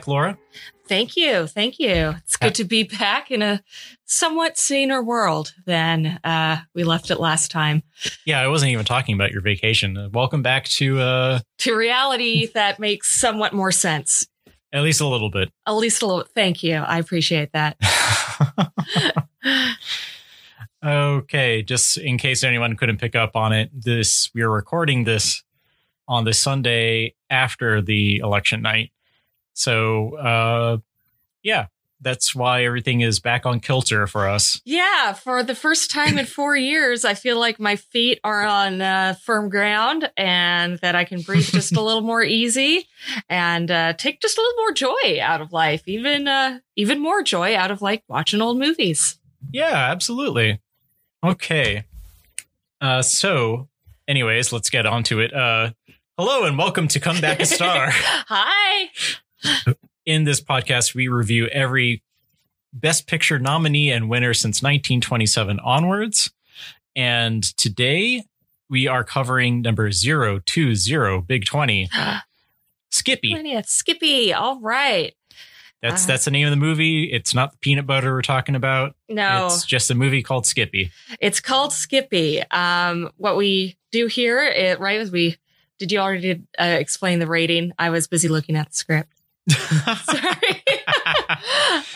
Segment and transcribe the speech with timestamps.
[0.00, 0.38] back, Laura.
[0.88, 1.46] Thank you.
[1.46, 2.14] Thank you.
[2.24, 3.62] It's good to be back in a
[4.06, 7.82] somewhat saner world than uh, we left it last time.
[8.24, 9.96] Yeah, I wasn't even talking about your vacation.
[9.96, 14.26] Uh, welcome back to uh, To reality that makes somewhat more sense.
[14.72, 15.50] at least a little bit.
[15.66, 16.24] At least a little.
[16.34, 16.76] Thank you.
[16.76, 17.76] I appreciate that.
[20.84, 25.44] okay, just in case anyone couldn't pick up on it, this we are recording this
[26.08, 28.90] on the Sunday after the election night.
[29.60, 30.78] So, uh,
[31.42, 31.66] yeah,
[32.00, 34.62] that's why everything is back on kilter for us.
[34.64, 38.80] Yeah, for the first time in four years, I feel like my feet are on
[38.80, 42.88] uh, firm ground and that I can breathe just a little more easy
[43.28, 47.22] and uh, take just a little more joy out of life, even uh, even more
[47.22, 49.18] joy out of like watching old movies.
[49.52, 50.62] Yeah, absolutely.
[51.22, 51.84] Okay.
[52.80, 53.68] Uh, so,
[54.08, 55.34] anyways, let's get on to it.
[55.34, 55.72] Uh,
[56.16, 57.88] hello and welcome to Come Back a Star.
[57.92, 58.88] Hi.
[60.06, 62.02] In this podcast, we review every
[62.72, 66.30] Best Picture nominee and winner since 1927 onwards.
[66.96, 68.24] And today
[68.68, 71.88] we are covering number 020, Big 20,
[72.90, 73.34] Skippy.
[73.34, 73.66] 20th.
[73.66, 74.32] Skippy.
[74.32, 75.14] All right.
[75.82, 77.04] That's Uh, that's the name of the movie.
[77.04, 78.94] It's not the peanut butter we're talking about.
[79.08, 80.90] No, It's just a movie called Skippy.
[81.20, 82.42] it's called Skippy.
[82.50, 85.36] Um, what we do here, it, right, is we
[85.78, 87.72] did you already uh, explain the rating?
[87.78, 89.12] I was busy looking at the script.
[90.04, 90.62] Sorry.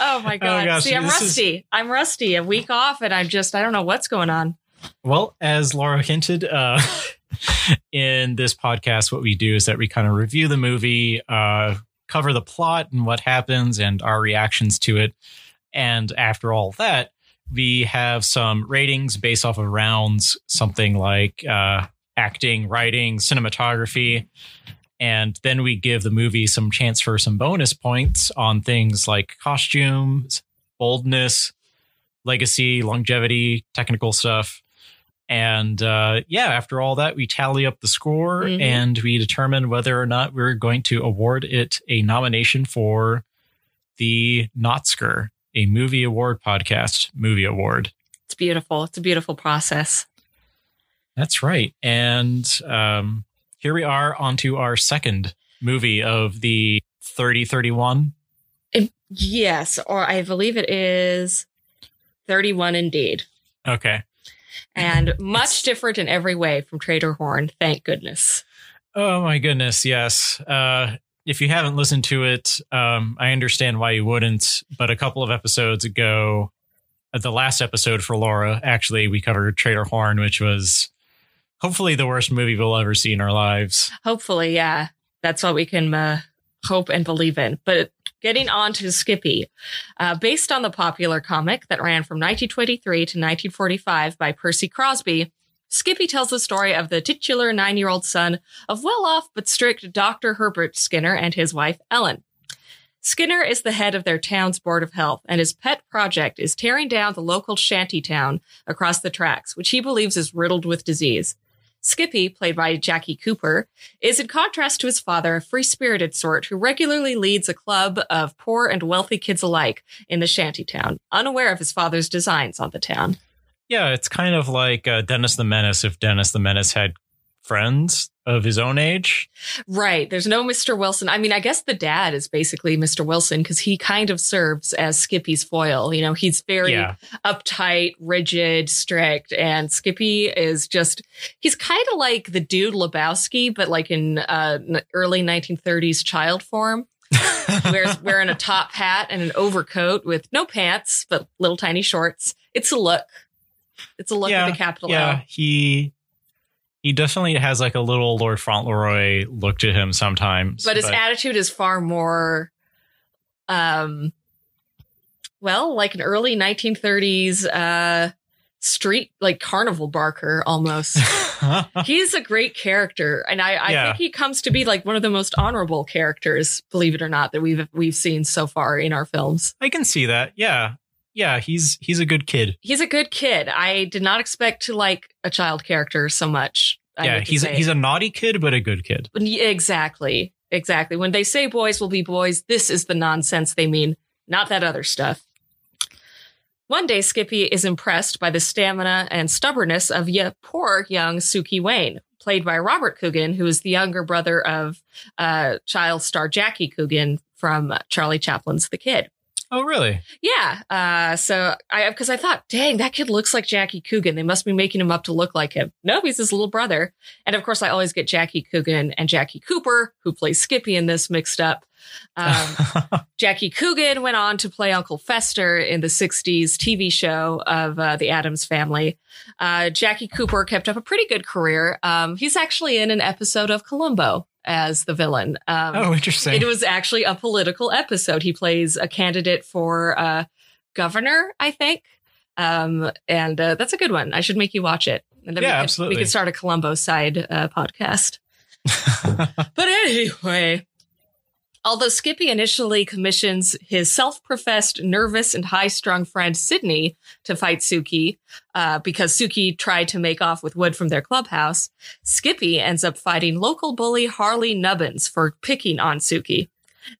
[0.00, 0.66] oh my god.
[0.66, 1.66] gosh, See, I'm this is- rusty.
[1.72, 2.34] I'm rusty.
[2.36, 4.56] A week off, and I'm just I don't know what's going on.
[5.02, 6.78] Well, as Laura hinted, uh,
[7.92, 11.76] in this podcast, what we do is that we kind of review the movie, uh,
[12.08, 15.14] cover the plot and what happens and our reactions to it.
[15.72, 17.10] And after all that,
[17.52, 24.28] we have some ratings based off of rounds, something like uh, acting, writing, cinematography.
[25.00, 29.36] And then we give the movie some chance for some bonus points on things like
[29.42, 30.42] costumes,
[30.78, 31.52] boldness,
[32.24, 34.62] legacy, longevity, technical stuff.
[35.28, 38.60] And uh, yeah, after all that, we tally up the score Mhm.
[38.60, 43.24] and we determine whether or not we're going to award it a nomination for
[43.96, 47.92] the Notsker, a movie award podcast movie award.
[48.26, 48.84] It's beautiful.
[48.84, 50.06] It's a beautiful process.
[51.16, 51.74] That's right.
[51.82, 53.24] And um,
[53.64, 58.12] here we are onto our second movie of the 3031.
[59.08, 61.46] Yes, or I believe it is
[62.28, 63.22] 31 indeed.
[63.66, 64.02] Okay.
[64.76, 68.44] And much different in every way from Trader Horn, thank goodness.
[68.94, 70.42] Oh my goodness, yes.
[70.42, 74.62] Uh, if you haven't listened to it, um, I understand why you wouldn't.
[74.76, 76.52] But a couple of episodes ago,
[77.14, 80.90] uh, the last episode for Laura, actually, we covered Trader Horn, which was
[81.64, 83.90] hopefully the worst movie we'll ever see in our lives.
[84.04, 84.88] Hopefully, yeah,
[85.22, 86.20] that's what we can uh,
[86.66, 87.58] hope and believe in.
[87.64, 89.46] But getting on to Skippy,
[89.98, 95.32] uh, based on the popular comic that ran from 1923 to 1945 by Percy Crosby,
[95.70, 99.48] Skippy tells the story of the titular nine year old son of well off but
[99.48, 100.34] strict Dr.
[100.34, 102.24] Herbert Skinner and his wife, Ellen.
[103.00, 106.54] Skinner is the head of their town's Board of Health, and his pet project is
[106.54, 110.84] tearing down the local shanty town across the tracks, which he believes is riddled with
[110.84, 111.36] disease.
[111.84, 113.68] Skippy, played by Jackie Cooper,
[114.00, 118.00] is in contrast to his father, a free spirited sort who regularly leads a club
[118.08, 122.70] of poor and wealthy kids alike in the shantytown, unaware of his father's designs on
[122.70, 123.18] the town.
[123.68, 126.94] Yeah, it's kind of like uh, Dennis the Menace if Dennis the Menace had
[127.42, 129.28] friends of his own age.
[129.68, 130.08] Right.
[130.08, 130.76] There's no Mr.
[130.78, 131.08] Wilson.
[131.10, 133.04] I mean, I guess the dad is basically Mr.
[133.04, 135.92] Wilson because he kind of serves as Skippy's foil.
[135.92, 136.94] You know, he's very Yeah.
[137.24, 141.02] uptight, rigid, strict, and Skippy is just,
[141.40, 144.58] he's kind of like the dude Lebowski, but like in uh,
[144.94, 146.86] early 1930s child form.
[147.70, 152.34] wears wearing a top hat and an overcoat with no pants, but little tiny shorts.
[152.54, 153.02] It's a look.
[153.98, 155.22] It's a look Yeah, the capital yeah, L.
[155.28, 155.92] he
[156.84, 160.64] he definitely has like a little Lord Fauntleroy look to him sometimes.
[160.64, 162.52] but his attitude is far more
[163.48, 164.12] um
[165.40, 168.10] well like an early 1930s uh
[168.60, 170.96] street like carnival barker almost
[171.84, 173.84] he's a great character and i i Yeah.
[173.84, 177.08] think he comes to be like one of the most honorable characters believe it or
[177.10, 180.32] not that we've we've seen so far in our films I can see that.
[180.36, 180.74] Yeah.
[181.14, 182.56] Yeah, he's he's a good kid.
[182.60, 186.80] he's a good kid i did not expect to like a child character so much
[186.96, 189.10] I yeah, he's a, he's a naughty kid but a good kid.
[189.14, 190.32] Exactly.
[190.50, 190.96] Exactly.
[190.96, 193.96] When they say boys will be boys, this is the nonsense they mean,
[194.28, 195.26] not that other stuff.
[196.68, 201.60] One day, Skippy is impressed by the stamina and stubbornness of yet poor young Suki
[201.60, 204.80] Wayne, played by Robert Coogan, who is the younger brother of
[205.18, 209.10] uh, child star Jackie Coogan from Charlie Chaplin's The Kid.
[209.54, 210.00] Oh, really?
[210.20, 210.62] Yeah.
[210.68, 214.16] Uh, so I, because I thought, dang, that kid looks like Jackie Coogan.
[214.16, 215.72] They must be making him up to look like him.
[215.84, 216.92] No, he's his little brother.
[217.24, 220.86] And of course, I always get Jackie Coogan and Jackie Cooper, who plays Skippy in
[220.86, 221.64] this, mixed up.
[222.16, 222.56] Um,
[223.16, 227.94] Jackie Coogan went on to play Uncle Fester in the 60s TV show of uh,
[227.94, 228.98] the Addams family.
[229.38, 231.78] Uh, Jackie Cooper kept up a pretty good career.
[231.84, 235.38] Um, he's actually in an episode of Columbo as the villain.
[235.48, 236.40] Um, oh, interesting.
[236.40, 238.22] It was actually a political episode.
[238.22, 240.24] He plays a candidate for uh,
[240.74, 241.82] governor, I think.
[242.36, 244.12] Um, and uh, that's a good one.
[244.12, 245.04] I should make you watch it.
[245.26, 245.96] And then Yeah, we could, absolutely.
[245.96, 248.18] We could start a Columbo side uh, podcast.
[249.54, 250.66] But anyway,
[251.64, 257.60] although Skippy initially commissions his self professed nervous and high strung friend Sydney to fight
[257.60, 258.18] Suki
[258.54, 261.70] uh, because Suki tried to make off with wood from their clubhouse,
[262.02, 266.48] Skippy ends up fighting local bully Harley Nubbins for picking on Suki.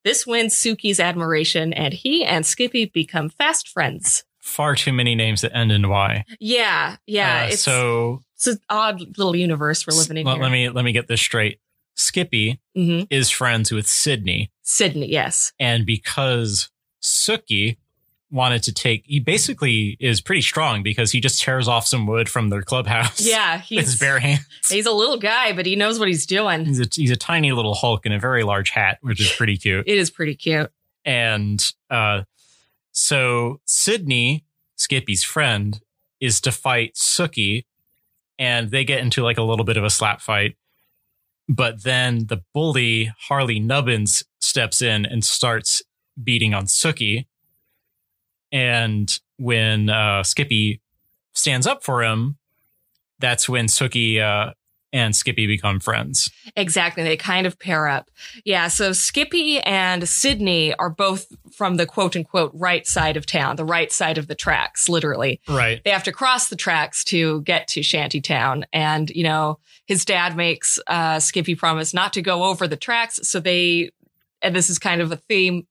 [0.03, 4.25] This wins Suki's admiration, and he and Skippy become fast friends.
[4.41, 6.25] Far too many names that end in Y.
[6.39, 7.45] Yeah, yeah.
[7.45, 10.43] Uh, it's, so it's an odd little universe we're living in let, here.
[10.43, 11.61] let me let me get this straight.
[11.97, 15.53] Skippy hmm is friends with Sydney, Sydney, yes.
[15.61, 16.71] and because
[17.03, 17.77] Sookie
[18.31, 22.29] wanted to take, he basically is pretty strong because he just tears off some wood
[22.29, 23.21] from their clubhouse.
[23.21, 24.45] Yeah, with his he's bare hands.
[24.69, 26.65] he's a little guy, but he knows what he's doing.
[26.65, 29.57] He's a, he's a tiny little Hulk in a very large hat, which is pretty
[29.57, 29.87] cute.
[29.87, 30.71] It is pretty cute.
[31.05, 32.23] And uh,
[32.93, 34.45] so Sydney,
[34.77, 35.81] Skippy's friend,
[36.21, 37.67] is to fight Sookie,
[38.39, 40.57] and they get into like a little bit of a slap fight.
[41.47, 45.83] But then the bully Harley Nubbins steps in and starts
[46.23, 47.27] beating on Sookie.
[48.53, 50.81] And when uh, Skippy
[51.33, 52.37] stands up for him,
[53.19, 54.53] that's when Sookie uh,
[54.93, 56.31] and Skippy become friends.
[56.55, 57.03] Exactly.
[57.03, 58.13] They kind of pair up.
[58.45, 58.69] Yeah.
[58.69, 63.65] So Skippy and Sydney are both from the quote unquote right side of town, the
[63.65, 65.41] right side of the tracks, literally.
[65.49, 65.83] Right.
[65.83, 68.67] They have to cross the tracks to get to Shantytown.
[68.73, 73.19] And, you know, his dad makes uh, Skippy promise not to go over the tracks.
[73.25, 73.91] So they,
[74.45, 75.67] and this is kind of a theme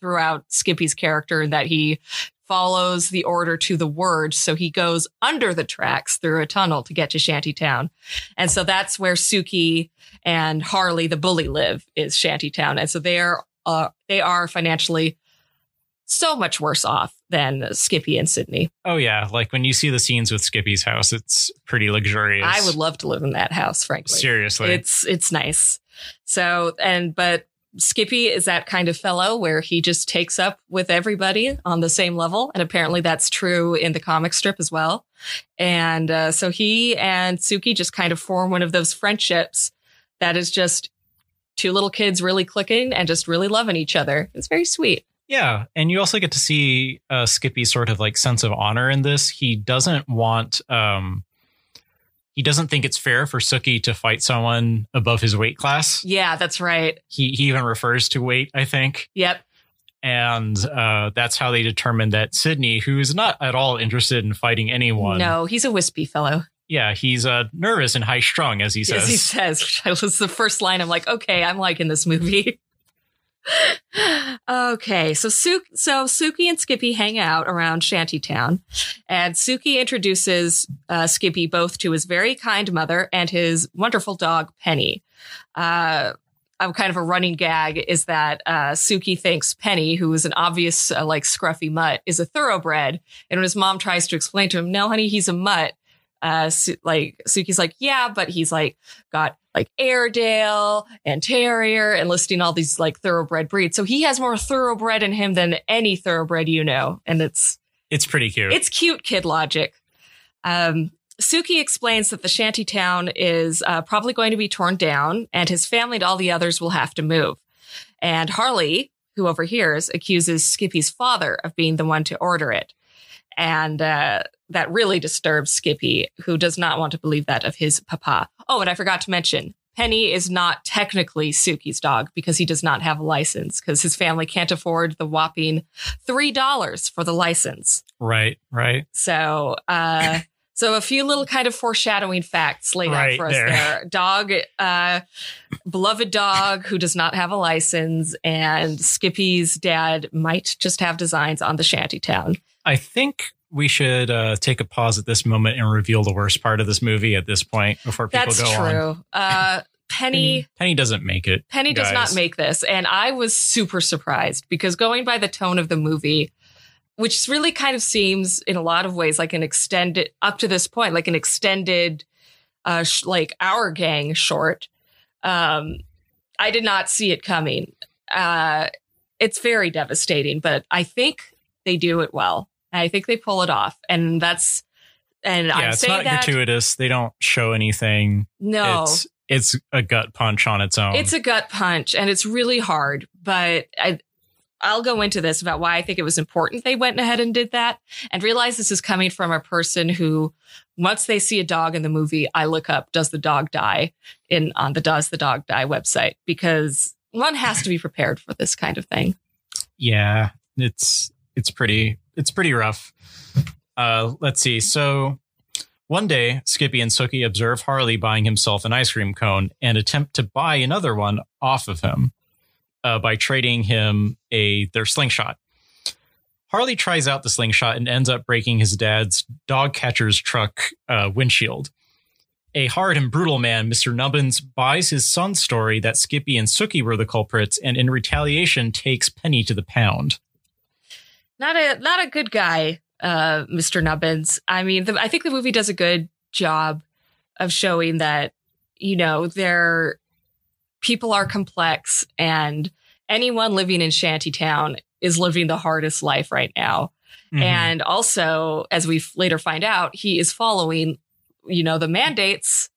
[0.00, 2.00] throughout Skippy's character that he
[2.48, 4.34] follows the order to the word.
[4.34, 7.88] So he goes under the tracks through a tunnel to get to Shantytown.
[8.36, 9.90] And so that's where Suki
[10.24, 12.78] and Harley, the bully, live is Shantytown.
[12.78, 15.16] And so they are, uh, they are financially
[16.04, 18.70] so much worse off than Skippy and Sydney.
[18.84, 22.46] Oh yeah, like when you see the scenes with Skippy's house, it's pretty luxurious.
[22.46, 24.18] I would love to live in that house, frankly.
[24.18, 24.72] seriously.
[24.72, 25.80] It's it's nice.
[26.24, 27.46] So and but
[27.78, 31.88] Skippy is that kind of fellow where he just takes up with everybody on the
[31.88, 35.06] same level, and apparently that's true in the comic strip as well.
[35.58, 39.72] And uh, so he and Suki just kind of form one of those friendships
[40.20, 40.90] that is just
[41.56, 44.30] two little kids really clicking and just really loving each other.
[44.34, 45.04] It's very sweet.
[45.28, 48.90] yeah, and you also get to see uh, Skippy's sort of like sense of honor
[48.90, 49.30] in this.
[49.30, 51.24] He doesn't want, um,
[52.34, 56.04] he doesn't think it's fair for Suki to fight someone above his weight class.
[56.04, 56.98] Yeah, that's right.
[57.08, 59.40] He he even refers to weight, I think, Yep.
[60.02, 64.34] and uh, that's how they determined that Sydney, who is not at all interested in
[64.34, 66.44] fighting anyone, No, he's a wispy fellow.
[66.68, 69.02] yeah, he's uh, nervous and high strung, as he says.
[69.04, 70.80] As he says, that was the first line.
[70.80, 72.58] I'm like, okay, I'm liking this movie.
[74.48, 78.62] okay, so Su- so Suki and Skippy hang out around Shantytown,
[79.08, 84.52] and Suki introduces uh, Skippy both to his very kind mother and his wonderful dog
[84.60, 85.02] Penny.
[85.54, 86.12] Uh,
[86.60, 90.32] a kind of a running gag is that uh, Suki thinks Penny, who is an
[90.34, 94.48] obvious uh, like scruffy mutt, is a thoroughbred, and when his mom tries to explain
[94.50, 95.72] to him, "No, honey, he's a mutt,"
[96.22, 96.50] uh,
[96.84, 98.76] like Suki's like, "Yeah, but he's like
[99.10, 103.76] got like Airedale and Terrier and listing all these like thoroughbred breeds.
[103.76, 107.00] So he has more thoroughbred in him than any thoroughbred you know.
[107.06, 107.58] And it's,
[107.90, 108.52] it's pretty cute.
[108.52, 109.74] it's cute kid logic.
[110.44, 110.90] Um,
[111.20, 115.48] Suki explains that the shanty town is uh, probably going to be torn down and
[115.48, 117.38] his family and all the others will have to move.
[118.00, 122.72] And Harley, who overhears, accuses Skippy's father of being the one to order it.
[123.36, 127.80] And uh, that really disturbs Skippy, who does not want to believe that of his
[127.80, 128.28] papa.
[128.48, 132.62] Oh, and I forgot to mention, Penny is not technically Suki's dog because he does
[132.62, 135.64] not have a license because his family can't afford the whopping
[136.06, 137.82] $3 for the license.
[137.98, 138.86] right, right.
[138.92, 140.20] So, uh,
[140.54, 143.48] so a few little kind of foreshadowing facts laid Right out for us there.
[143.48, 143.84] there.
[143.88, 145.00] Dog, uh,
[145.68, 151.40] beloved dog who does not have a license, and Skippy's dad might just have designs
[151.40, 152.36] on the shanty town.
[152.66, 156.42] I think we should uh, take a pause at this moment and reveal the worst
[156.42, 158.70] part of this movie at this point before people That's go on.
[158.70, 159.04] true.
[159.12, 161.46] Uh, Penny Penny doesn't make it.
[161.48, 162.62] Penny does not make this.
[162.62, 166.32] And I was super surprised because going by the tone of the movie,
[166.96, 170.48] which really kind of seems in a lot of ways like an extended, up to
[170.48, 172.04] this point, like an extended,
[172.64, 174.68] uh, sh- like our gang short.
[175.22, 175.80] Um,
[176.38, 177.72] I did not see it coming.
[178.10, 178.68] Uh,
[179.20, 182.48] it's very devastating, but I think they do it well.
[182.72, 183.78] I think they pull it off.
[183.88, 184.62] And that's,
[185.22, 186.24] and Yeah, I'm it's saying Yeah, it's not that.
[186.24, 186.74] gratuitous.
[186.76, 188.26] They don't show anything.
[188.40, 190.94] no, It's it's a gut punch on its own.
[190.94, 193.98] It's a gut punch and it's really hard, but I,
[194.60, 197.32] I'll go into this about why I think it was important they went ahead and
[197.32, 197.78] did that
[198.10, 200.34] and realize this is coming from a person who,
[200.76, 203.92] once they see a dog in the movie, I look up, does the dog die
[204.28, 208.34] in on the Does the Dog Die website because one has to be prepared for
[208.34, 209.14] this kind of thing.
[209.78, 212.92] yeah, it's it's pretty it's pretty rough.
[213.76, 214.60] Uh, let's see.
[214.60, 215.18] So
[215.88, 220.14] one day, Skippy and Sookie observe Harley buying himself an ice cream cone and attempt
[220.14, 222.12] to buy another one off of him
[222.84, 225.38] uh, by trading him a their slingshot.
[226.48, 231.10] Harley tries out the slingshot and ends up breaking his dad's dog catcher's truck uh,
[231.14, 231.70] windshield.
[232.54, 233.94] A hard and brutal man, Mr.
[233.94, 238.72] Nubbins, buys his son's story that Skippy and Sookie were the culprits and in retaliation
[238.72, 240.20] takes Penny to the pound.
[241.42, 243.82] Not a not a good guy, uh, Mr.
[243.82, 244.38] Nubbins.
[244.46, 246.84] I mean, the, I think the movie does a good job
[247.40, 248.32] of showing that
[248.76, 249.98] you know their
[250.82, 252.70] people are complex and
[253.08, 256.92] anyone living in shantytown is living the hardest life right now.
[257.34, 257.42] Mhm.
[257.42, 260.98] And also, as we later find out, he is following,
[261.44, 262.70] you know, the mandates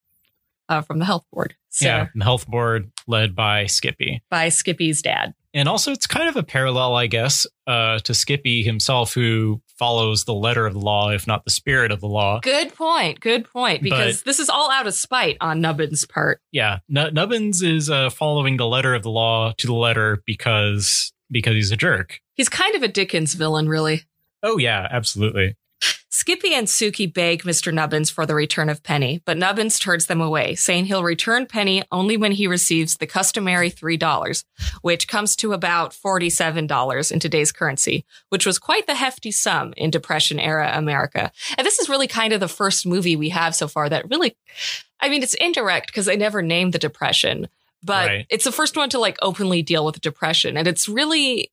[0.69, 1.55] uh, from the health board.
[1.69, 4.23] So yeah, the health board led by Skippy.
[4.31, 5.35] by Skippy's dad.
[5.55, 10.25] And also, it's kind of a parallel, I guess, uh, to Skippy himself, who follows
[10.25, 12.41] the letter of the law, if not the spirit of the law.
[12.41, 13.21] Good point.
[13.21, 13.81] Good point.
[13.81, 16.41] Because this is all out of spite on Nubbin's part.
[16.51, 21.13] Yeah, N- Nubbins is uh, following the letter of the law to the letter because
[21.31, 22.19] because he's a jerk.
[22.33, 24.03] He's kind of a Dickens villain, really.
[24.43, 25.55] Oh yeah, absolutely.
[26.15, 27.73] Skippy and Suki beg Mr.
[27.73, 31.83] Nubbins for the return of Penny, but Nubbins turns them away, saying he'll return Penny
[31.91, 34.45] only when he receives the customary $3,
[34.81, 39.91] which comes to about $47 in today's currency, which was quite the hefty sum in
[39.91, 41.33] Depression era America.
[41.57, 44.37] And this is really kind of the first movie we have so far that really,
[45.01, 47.49] I mean, it's indirect because they never named the Depression,
[47.83, 48.25] but Right.
[48.29, 50.55] it's the first one to like openly deal with depression.
[50.55, 51.51] And it's really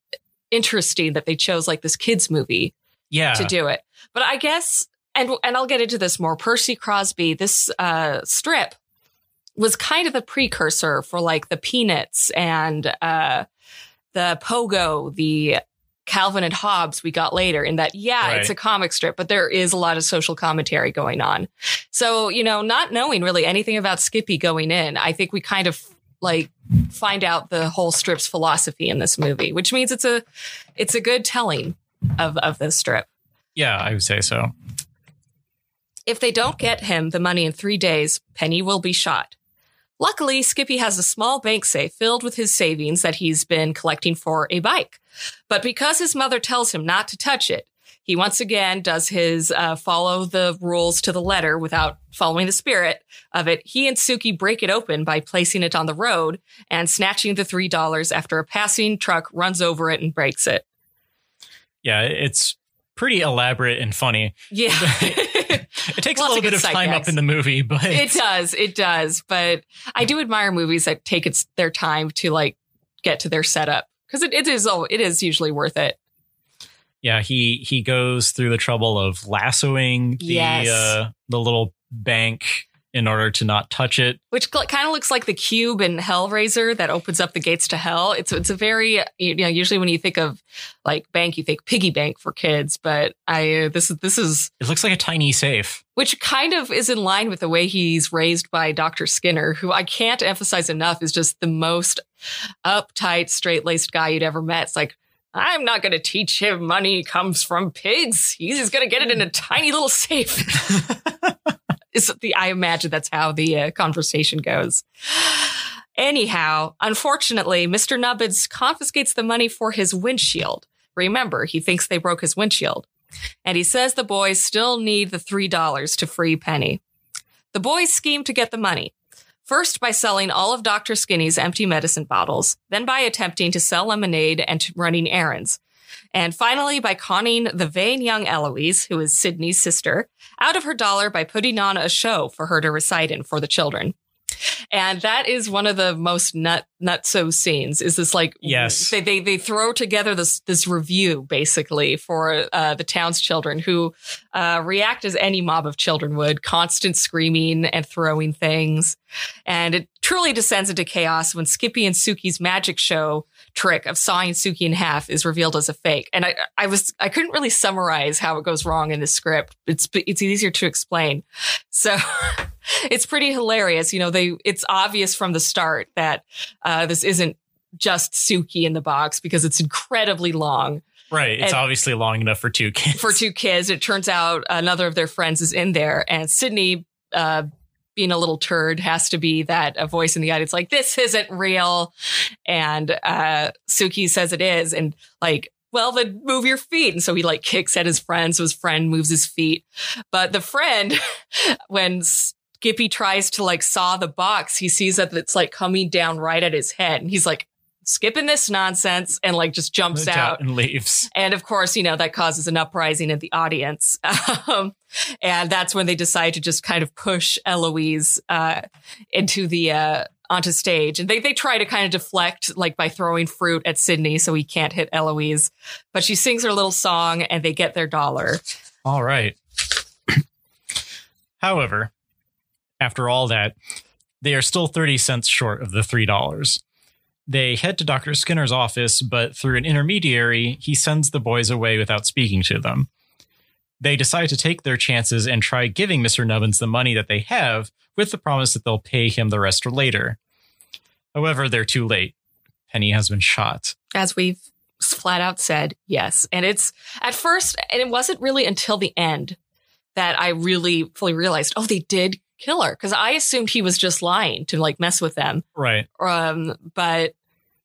[0.53, 2.75] interesting that they chose like this kids movie
[3.11, 3.81] Yeah, to do it.
[4.15, 6.37] But I guess, and and I'll get into this more.
[6.37, 8.75] Percy Crosby, this uh, strip
[9.57, 13.45] was kind of the precursor for like the Peanuts and uh,
[14.15, 15.59] the Pogo, the
[16.07, 17.63] Calvin and Hobbes we got later.
[17.63, 18.41] In that, yeah, Right.
[18.41, 21.49] it's a comic strip, but there is a lot of social commentary going on.
[21.91, 25.67] So you know, not knowing really anything about Skippy going in, I think we kind
[25.67, 25.81] of
[26.21, 26.51] like
[26.91, 30.23] find out the whole strip's philosophy in this movie, which means it's a
[30.77, 31.77] it's a good telling
[32.19, 33.07] of of this strip.
[33.55, 34.53] Yeah, I would say so.
[36.07, 39.37] If they don't get him the money in three days, Penny will be shot.
[40.01, 44.17] Luckily, Skippy has a small bank safe filled with his savings that he's been collecting
[44.17, 44.99] for a bike.
[45.49, 47.69] But because his mother tells him not to touch it,
[48.03, 52.53] he once again does his uh, follow the rules to the letter without following the
[52.53, 53.63] spirit of it.
[53.65, 57.45] He and Suki break it open by placing it on the road and snatching the
[57.45, 60.67] $3 after a passing truck runs over it and breaks it.
[61.85, 62.57] Yeah, it's
[62.95, 64.35] pretty elaborate and funny.
[64.51, 64.75] Yeah.
[65.89, 67.09] It takes a little bit of time gags.
[67.09, 69.65] up in the movie, but it does it does but
[69.97, 72.57] i do admire movies that take its their time to like
[73.03, 75.97] get to their setup because it, it is oh it is usually worth it
[77.01, 80.69] yeah, he he goes through the trouble of lassoing the Yes.
[80.69, 82.45] uh, the little bank
[82.95, 84.21] in order to not touch it.
[84.31, 87.77] which kind of looks like the cube in hellraiser that opens up the gates to
[87.77, 90.43] hell it's it's a very you know usually when you think of
[90.85, 94.51] like bank you think piggy bank for kids but i uh, this is this is
[94.61, 95.85] It looks like a tiny safe.
[95.95, 99.07] which kind of is in line with the way he's raised by Dr.
[99.07, 102.01] Skinner, who I can't emphasize enough is just the most
[102.67, 104.65] uptight, straight laced guy you'd ever met.
[104.65, 104.97] It's like,
[105.35, 108.33] I'm not going to teach him money comes from pigs.
[108.33, 110.37] He's just going to get it in a tiny little safe.
[111.93, 114.85] is the, I imagine that's how the uh, conversation goes.
[115.97, 118.01] Anyhow, unfortunately, Mr.
[118.01, 120.67] Nubbins confiscates the money for his windshield.
[120.97, 122.87] Remember, he thinks they broke his windshield
[123.45, 126.81] and he says the boys still need the $3 to free Penny.
[127.53, 128.95] The boys scheme to get the money.
[129.45, 130.95] First, by selling all of Dr.
[130.95, 135.59] Skinny's empty medicine bottles, then by attempting to sell lemonade and running errands.
[136.15, 140.09] And finally, by conning the vain young Eloise, who is Sydney's sister,
[140.41, 143.41] out of her dollar by putting on a show for her to recite in for
[143.41, 143.95] the children.
[144.71, 147.81] And that is one of the most nut nutso scenes.
[147.81, 148.91] Is this like Yes.
[148.91, 153.93] they they they throw together this this revue basically for uh, the town's children who
[154.33, 158.97] uh, react as any mob of children would, constant screaming and throwing things,
[159.47, 164.33] and it truly descends into chaos when Skippy and Suki's magic show trick of sawing
[164.33, 166.09] Suki in half is revealed as a fake.
[166.13, 169.57] And I I was I couldn't really summarize how it goes wrong in the script.
[169.67, 171.23] It's it's easier to explain.
[171.71, 171.97] So
[172.91, 173.93] it's pretty hilarious.
[173.93, 176.25] You know, they it's obvious from the start that
[176.65, 177.37] uh, this isn't
[177.77, 181.41] just Suki in the box because it's incredibly long Right.
[181.41, 182.99] It's And- obviously long enough for two kids.
[182.99, 183.69] for two kids.
[183.69, 187.43] It turns out another of their friends is in there, and Sydney, uh,
[187.95, 190.99] being a little turd, has to be that a voice in the audience like this
[190.99, 191.93] isn't real,
[192.47, 195.53] and uh, Suki says it is, and like.
[195.75, 196.93] Well, then move your feet.
[196.93, 198.37] And so he like kicks at his friend.
[198.37, 199.65] So his friend moves his feet.
[200.11, 200.93] But the friend,
[201.69, 206.19] when Skippy tries to like saw the box, he sees that it's like coming down
[206.19, 207.01] right at his head.
[207.01, 207.49] And he's like,
[207.85, 210.41] skipping this nonsense and like just jumps out.
[210.41, 211.11] and leaves.
[211.15, 213.99] And of course, you know, that causes an uprising in the audience.
[214.49, 214.73] Um,
[215.21, 218.63] and that's when they decide to just kind of push Eloise uh,
[219.11, 220.99] into the uh, onto stage.
[220.99, 224.35] And they they try to kind of deflect like by throwing fruit at Sydney so
[224.35, 225.51] he can't hit Eloise.
[225.93, 228.39] But she sings her little song and they get their dollar.
[228.85, 229.37] All right.
[231.39, 231.93] However,
[232.81, 233.55] after all that,
[234.21, 236.63] they are still 30 cents short of the $3.
[237.27, 238.15] They head to Dr.
[238.15, 242.89] Skinner's office, but through an intermediary, he sends the boys away without speaking to them.
[243.83, 246.25] They decide to take their chances and try giving Mr.
[246.25, 249.67] Nubbins the money that they have with the promise that they'll pay him the rest
[249.67, 250.19] later.
[251.17, 252.15] However, they're too late.
[252.71, 253.75] Penny has been shot.
[253.93, 254.41] As we've
[254.81, 256.29] flat out said, yes.
[256.31, 259.37] And it's at first, and it wasn't really until the end
[259.97, 262.77] that I really fully realized, oh, they did kill her.
[262.77, 265.43] Cause I assumed he was just lying to like mess with them.
[265.57, 265.89] Right.
[265.99, 267.15] Um, but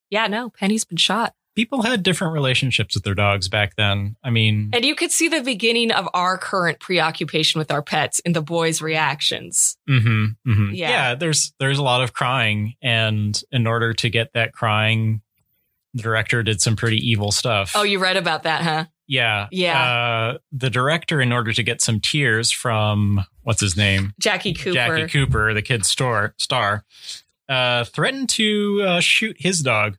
[0.10, 1.36] yeah, no, Penny's been shot.
[1.57, 4.15] People had different relationships with their dogs back then.
[4.23, 8.19] I mean, And you could see the beginning of our current preoccupation with our pets
[8.19, 9.75] in the boys' reactions.
[9.89, 10.75] Mm-hmm, mm-hmm.
[10.75, 10.89] Yeah.
[10.89, 11.15] Yeah.
[11.15, 15.23] there's there's a lot of crying, and in order to get that crying,
[15.95, 17.71] the director did some pretty evil stuff.
[17.73, 18.85] Oh, you read about that, huh?
[19.07, 19.81] yeah, Yeah.
[19.81, 24.73] Uh, the director, in order to get some tears from what's his name, Jackie Cooper.
[24.75, 26.85] Jackie Cooper, the kid's star, star,
[27.49, 29.97] uh, threatened to uh, shoot his dog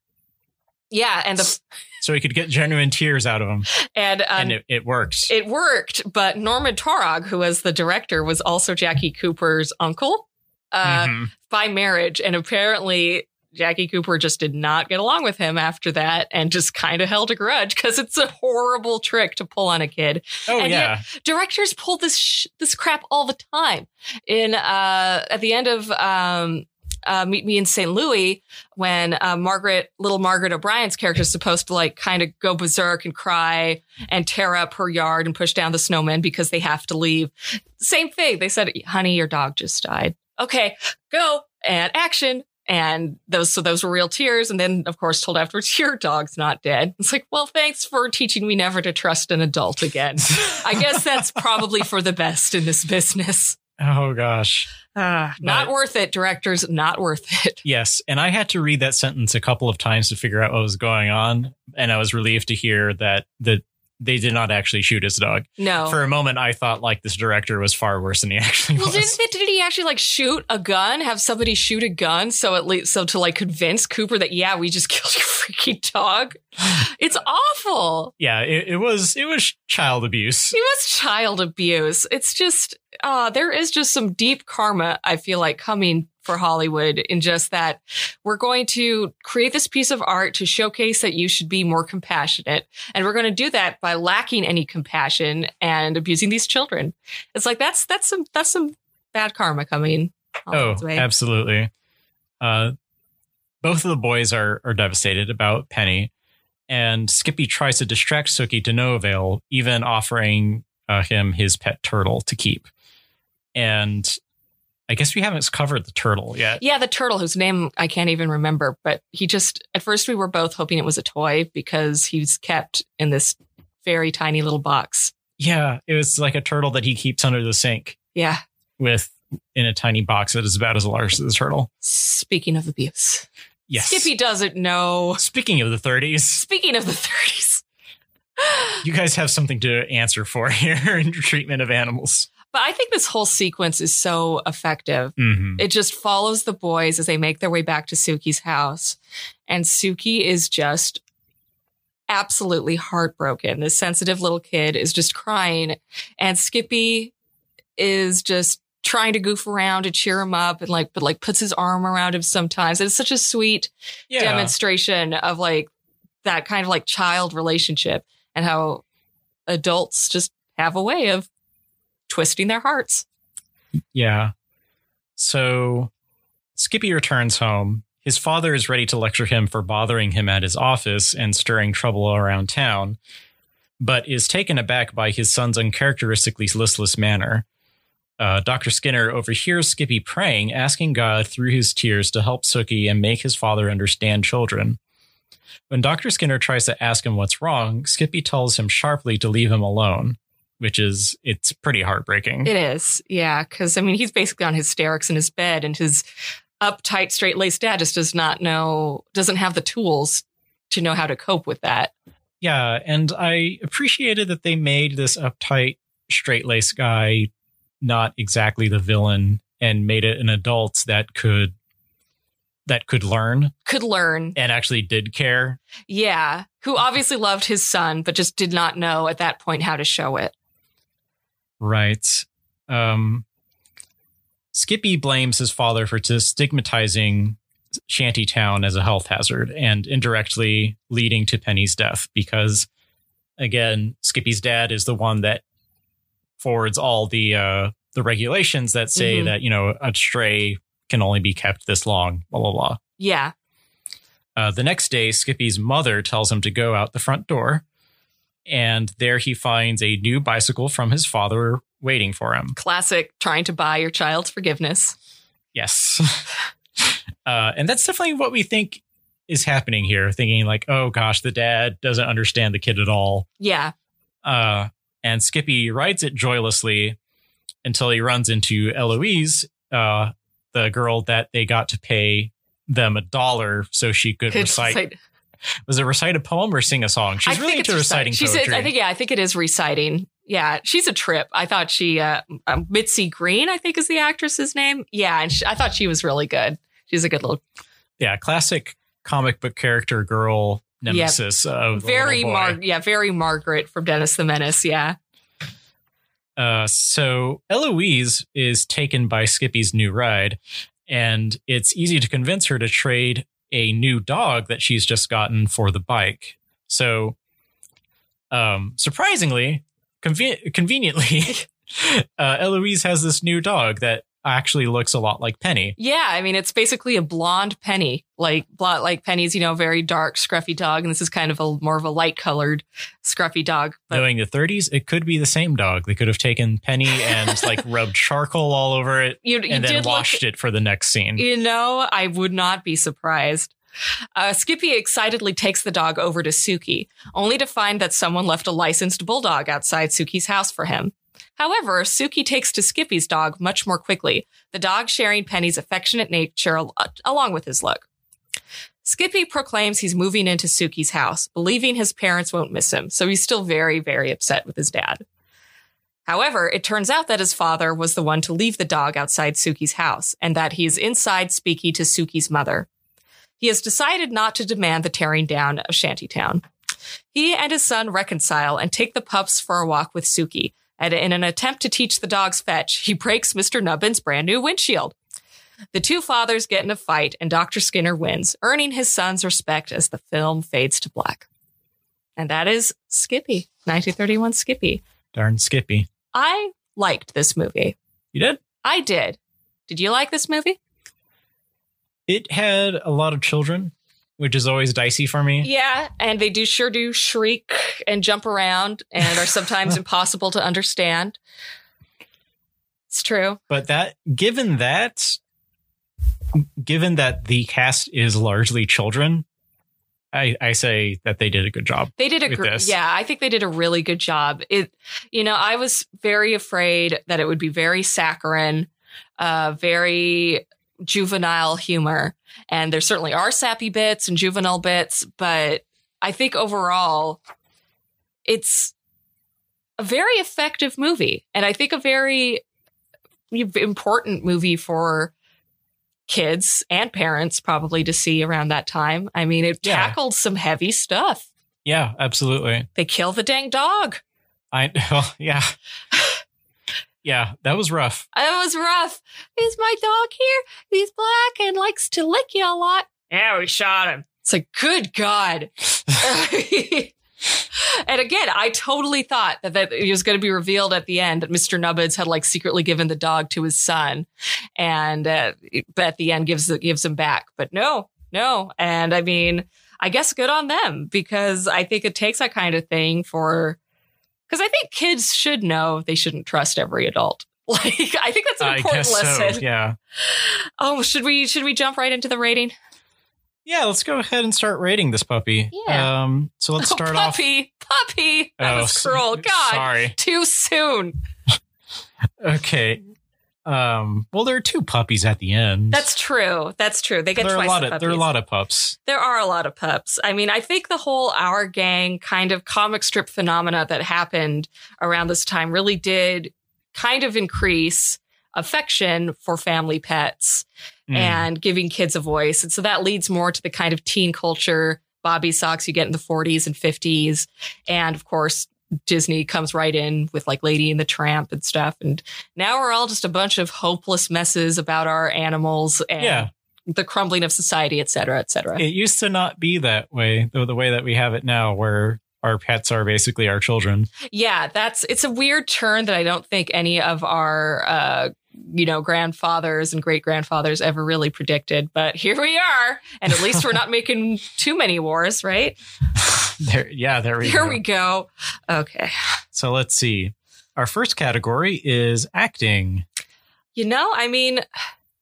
[0.90, 1.58] Yeah, and the
[2.00, 5.30] so he could get genuine tears out of him, and um, and it, it worked.
[5.30, 10.28] it worked, but Norman Taurog, who was the director, was also Jackie Cooper's uncle
[10.72, 11.26] uh, Mhm.
[11.50, 12.20] by marriage.
[12.20, 16.72] And apparently, Jackie Cooper just did not get along with him after that and just
[16.74, 20.22] kind of held a grudge because it's a horrible trick to pull on a kid.
[20.48, 23.86] Oh and yeah, Directors pull this sh- this crap all the time.
[24.26, 26.64] In uh, at the end of um,
[27.08, 27.90] uh, Meet Me in St.
[27.90, 28.42] Louis,
[28.76, 33.04] when uh, Margaret, little Margaret O'Brien's character is supposed to like kind of go berserk
[33.04, 36.86] and cry and tear up her yard and push down the snowman because they have
[36.86, 37.30] to leave.
[37.78, 38.38] Same thing.
[38.38, 40.14] They said, honey, your dog just died.
[40.38, 40.76] Okay,
[41.10, 42.44] go and action.
[42.70, 44.50] And those, so those were real tears.
[44.50, 46.94] And then, of course, told afterwards, your dog's not dead.
[46.98, 50.16] It's like, well, thanks for teaching me never to trust an adult again.
[50.66, 53.56] I guess that's probably for the best in this business.
[53.80, 54.68] Oh gosh.
[54.96, 56.68] Ah, not But- worth it, directors.
[56.68, 57.60] Not worth it.
[57.64, 60.52] Yes, and I had to read that sentence a couple of times to figure out
[60.52, 63.62] what was going on, and I was relieved to hear that that
[64.00, 65.44] they did not actually shoot his dog.
[65.56, 65.88] No.
[65.88, 68.86] For a moment, I thought like this director was far worse than he actually was.
[68.86, 69.16] well, was.
[69.16, 71.00] didn't did he actually like shoot a gun?
[71.00, 74.56] Have somebody shoot a gun so at least so to like convince Cooper that yeah,
[74.56, 76.34] we just killed your freaking dog.
[76.98, 78.14] It's awful.
[78.18, 80.52] yeah, it, it was it was child abuse.
[80.52, 82.06] It was child abuse.
[82.10, 86.98] It's just uh there is just some deep karma I feel like coming for Hollywood
[86.98, 87.80] in just that
[88.22, 91.82] we're going to create this piece of art to showcase that you should be more
[91.82, 96.92] compassionate and we're going to do that by lacking any compassion and abusing these children.
[97.34, 98.76] It's like that's that's some that's some
[99.14, 100.12] bad karma coming.
[100.46, 101.70] Oh, absolutely.
[102.42, 102.72] Uh,
[103.62, 106.12] both of the boys are are devastated about Penny,
[106.68, 111.82] and Skippy tries to distract Sookie to no avail, even offering uh, him his pet
[111.82, 112.68] turtle to keep.
[113.54, 114.06] And
[114.88, 116.62] I guess we haven't covered the turtle yet.
[116.62, 120.14] Yeah, the turtle whose name I can't even remember, but he just at first we
[120.14, 123.34] were both hoping it was a toy because he's kept in this
[123.84, 125.12] very tiny little box.
[125.38, 128.38] Yeah, it was like a turtle that he keeps under the sink Yeah.
[128.78, 129.10] with
[129.54, 131.70] in a tiny box that is about as large as the turtle.
[131.80, 133.26] Speaking of abuse,
[133.70, 133.90] Yes.
[133.90, 135.14] Skippy doesn't know.
[135.18, 137.62] Speaking of the 30s, Speaking of the 30s,
[138.84, 142.30] you guys have something to answer for here in treatment of animals.
[142.58, 145.14] But I think this whole sequence is so effective.
[145.14, 145.60] Mm-hmm.
[145.60, 148.96] It just follows the boys as they make their way back to Suki's house.
[149.46, 151.00] And Suki is just
[152.08, 153.60] absolutely heartbroken.
[153.60, 155.76] This sensitive little kid is just crying.
[156.18, 157.14] And Skippy
[157.76, 161.38] is just trying to goof around to cheer him up and like, but like puts
[161.38, 162.80] his arm around him sometimes.
[162.80, 163.70] It's such a sweet
[164.08, 164.24] Yeah.
[164.24, 165.68] demonstration of like
[166.24, 168.82] that kind of like child relationship and how
[169.46, 171.28] adults just have a way of
[172.08, 173.06] twisting their hearts.
[173.92, 174.32] Yeah.
[175.14, 175.90] So
[176.54, 177.84] Skippy returns home.
[178.00, 181.72] His father is ready to lecture him for bothering him at his office and stirring
[181.72, 182.98] trouble around town,
[183.80, 187.44] but is taken aback by his son's uncharacteristically listless manner.
[188.18, 188.70] Uh, Dr.
[188.70, 193.36] Skinner overhears Skippy praying, asking God through his tears to help Sookie and make his
[193.36, 194.78] father understand children.
[195.68, 196.10] When Dr.
[196.10, 200.16] Skinner tries to ask him what's wrong, Skippy tells him sharply to leave him alone,
[200.58, 202.46] which is, it's pretty heartbreaking.
[202.46, 203.00] It is.
[203.08, 203.42] Yeah.
[203.44, 206.04] Cause I mean, he's basically on hysterics in his bed and his
[206.60, 210.24] uptight, straight laced dad just does not know, doesn't have the tools
[210.70, 211.92] to know how to cope with that.
[212.40, 215.78] Yeah, and I appreciated that they made this uptight,
[216.10, 217.30] straight laced guy
[217.80, 221.54] not exactly the villain and made it an adult that could
[222.66, 224.34] that could learn Could learn.
[224.36, 225.58] and actually did care.
[225.86, 226.44] Yeah.
[226.64, 229.84] Who obviously loved his son, but just did not know at that point how to
[229.84, 230.34] show it.
[231.60, 232.06] Right.
[232.68, 233.24] Um
[234.52, 237.36] Skippy blames his father for stigmatizing
[237.86, 242.66] Shantytown as a health hazard and indirectly leading to Penny's death because
[243.38, 245.42] again, Skippy's dad is the one that
[246.38, 249.24] forwards all the uh the regulations that say Mhm.
[249.24, 252.76] that, you know, a stray can only be kept this long, blah blah blah.
[252.96, 253.32] Yeah.
[254.36, 257.64] Uh, the next day, Skippy's mother tells him to go out the front door,
[258.48, 262.48] and there he finds a new bicycle from his father waiting for him.
[262.54, 264.96] Classic trying to buy your child's forgiveness.
[265.54, 266.00] Yes.
[267.26, 268.82] uh, and that's definitely what we think
[269.28, 273.28] is happening here, thinking like, oh gosh, the dad doesn't understand the kid at all.
[273.38, 273.72] Yeah.
[274.24, 274.68] Uh,
[275.04, 276.98] and Skippy rides it joylessly
[277.64, 280.10] until he runs into Eloise, uh,
[280.52, 282.32] the girl that they got to pay
[282.66, 284.94] them a dollar so she could Could recite.
[285.66, 287.18] Was it recite a poem or sing a song?
[287.18, 288.54] She's I really into reciting She's, poetry.
[288.54, 290.06] I think, yeah, I think it is reciting.
[290.26, 291.28] Yeah, she's a trip.
[291.32, 294.84] I thought she, uh, um, Mitzi Green, I think is the actress's name.
[294.92, 296.58] Yeah, and she, I thought she was really good.
[296.86, 297.42] She's a good little,
[297.98, 302.24] yeah, classic comic book character girl nemesis of very.
[302.24, 304.64] Mar, yeah, very Margaret from Dennis the Menace.
[304.64, 304.96] Yeah,
[306.36, 310.38] Uh, so Eloise is taken by Skippy's new ride,
[310.88, 315.46] and it's easy to convince her to trade a new dog that she's just gotten
[315.46, 316.38] for the bike.
[316.66, 317.16] So,
[318.30, 319.64] um, surprisingly,
[320.02, 321.22] conven- conveniently,
[322.18, 325.74] uh, Eloise has this new dog that actually looks a lot like Penny.
[325.78, 326.06] yeah.
[326.08, 330.16] I mean, it's basically a blonde Penny, like blonde, like Penny's, you know, very dark,
[330.16, 332.64] scruffy dog, and this is kind of a more of a light colored,
[333.04, 333.74] scruffy dog.
[333.88, 335.84] But Knowing the 30s, it could be the same dog.
[335.86, 339.64] They could have taken Penny and like rubbed charcoal all over it you, you and
[339.64, 341.18] then did look, washed it for the next scene.
[341.18, 343.54] You know, I would not be surprised.
[344.16, 348.46] Uh, Skippy excitedly takes the dog over to Suki, only to find that someone left
[348.46, 350.92] a licensed bulldog outside Suki's house for him.
[351.38, 356.60] However, Suki takes to Skippy's dog much more quickly, the dog sharing Penny's affectionate nature
[357.04, 357.88] along with his look.
[358.82, 363.22] Skippy proclaims he's moving into Suki's house, believing his parents won't miss him, so he's
[363.22, 365.06] still very, very upset with his dad.
[366.04, 369.34] However, it turns out that his father was the one to leave the dog outside
[369.34, 372.66] Suki's house, and that he is inside speaking to Suki's mother.
[373.36, 376.42] He has decided not to demand the tearing down of Shantytown.
[377.12, 380.94] He and his son reconcile and take the pups for a walk with Suki, and
[380.94, 383.62] in an attempt to teach the dogs fetch, he breaks Mr.
[383.62, 384.94] Nubbin's brand new windshield.
[385.72, 387.58] The two fathers get in a fight, and Dr.
[387.58, 391.28] Skinner wins, earning his son's respect as the film fades to black.
[392.16, 394.82] And that is Skippy, 1931 Skippy.
[395.12, 395.88] Darn Skippy.
[396.14, 397.76] I liked this movie.
[398.12, 398.38] You did?
[398.64, 399.18] I did.
[399.66, 400.60] Did you like this movie?
[402.06, 403.72] It had a lot of children,
[404.18, 405.42] which is always dicey for me.
[405.42, 407.52] Yeah, and they do sure do shriek
[407.86, 411.18] and jump around and are sometimes impossible to understand.
[412.88, 413.38] It's true.
[413.48, 415.18] But that, given that,
[416.62, 419.24] given that the cast is largely children,
[420.12, 421.90] I, I say that they did a good job.
[421.96, 422.68] They did a gr- this.
[422.68, 424.42] yeah, I think they did a really good job.
[424.50, 424.74] It
[425.12, 428.68] you know, I was very afraid that it would be very saccharine,
[429.18, 430.46] uh very
[430.84, 432.14] juvenile humor.
[432.48, 435.62] And there certainly are sappy bits and juvenile bits, but
[436.00, 437.20] I think overall
[438.24, 438.74] it's
[439.78, 441.24] a very effective movie.
[441.34, 442.42] And I think a very
[443.32, 445.12] important movie for
[446.06, 449.10] kids and parents probably to see around that time.
[449.14, 449.76] I mean, it Yeah.
[449.76, 451.30] tackled some heavy stuff.
[451.64, 452.66] Yeah, absolutely.
[452.74, 453.96] They kill the dang dog.
[454.50, 455.42] I well, yeah.
[457.02, 458.08] Yeah, that was rough.
[458.16, 459.00] It was rough.
[459.40, 460.42] Is my dog here?
[460.70, 462.86] He's black and likes to lick you a lot.
[463.10, 464.04] Yeah, we shot him.
[464.22, 465.50] It's like, good God.
[467.88, 471.00] and again, I totally thought that, that it was going to be revealed at the
[471.00, 471.58] end that Mr.
[471.58, 474.06] Nubbins had like secretly given the dog to his son,
[474.56, 475.32] and uh,
[475.74, 477.26] but at the end gives gives him back.
[477.36, 478.52] But no, no.
[478.58, 479.44] And I mean,
[479.80, 483.58] I guess good on them because I think it takes that kind of thing for
[484.28, 487.24] because I think kids should know they shouldn't trust every adult.
[487.48, 487.64] Like
[488.02, 489.34] I think that's an important lesson.
[489.34, 489.40] so.
[489.40, 489.74] Yeah.
[490.60, 492.52] Oh, should we should we jump right into the rating?
[493.46, 495.48] Yeah, let's go ahead and start rating this puppy.
[495.66, 496.02] Yeah.
[496.02, 497.16] Um, so let's start oh, off.
[497.16, 498.34] puppy, puppy.
[498.38, 499.16] That Oh, was cruel.
[499.16, 499.94] God, Sorry.
[499.96, 501.00] too soon.
[502.24, 502.82] Okay.
[503.48, 505.72] Um, well, there are two puppies at the end.
[505.72, 506.52] That's true.
[506.58, 507.02] That's true.
[507.02, 508.78] They get there are a lot the of there are a lot of pups.
[508.86, 509.98] There are a lot of pups.
[510.04, 514.48] I mean, I think the whole Our Gang kind of comic strip phenomena that happened
[514.82, 516.32] around this time really did
[516.74, 517.98] kind of increase
[518.34, 520.44] affection for family pets
[520.88, 520.96] Mm.
[520.96, 522.42] and giving kids a voice.
[522.42, 525.84] And so that leads more to the kind of teen culture Bobby socks you get
[525.86, 527.26] in the 40s and 50s.
[527.68, 528.46] And of course,
[528.86, 531.76] Disney comes right in with like Lady and the Tramp and stuff.
[531.80, 532.02] And
[532.36, 536.28] now we're all just a bunch of hopeless messes about our animals and Yeah.
[536.66, 538.60] the crumbling of society, et cetera, et cetera.
[538.60, 541.54] It used to not be that way, though the way that we have it now,
[541.54, 543.86] where our pets are basically our children.
[544.10, 548.08] Yeah, that's it's a weird turn that I don't think any of our uh
[548.54, 551.70] you know grandfathers and great grandfathers ever really predicted.
[551.72, 555.58] But here we are, and at least we're not making too many wars, right?
[556.40, 557.48] There, yeah, there we Here go.
[557.48, 558.08] we go.
[558.48, 558.90] Okay.
[559.30, 560.14] So let's see.
[560.56, 562.84] Our first category is acting.
[563.54, 564.40] You know, I mean,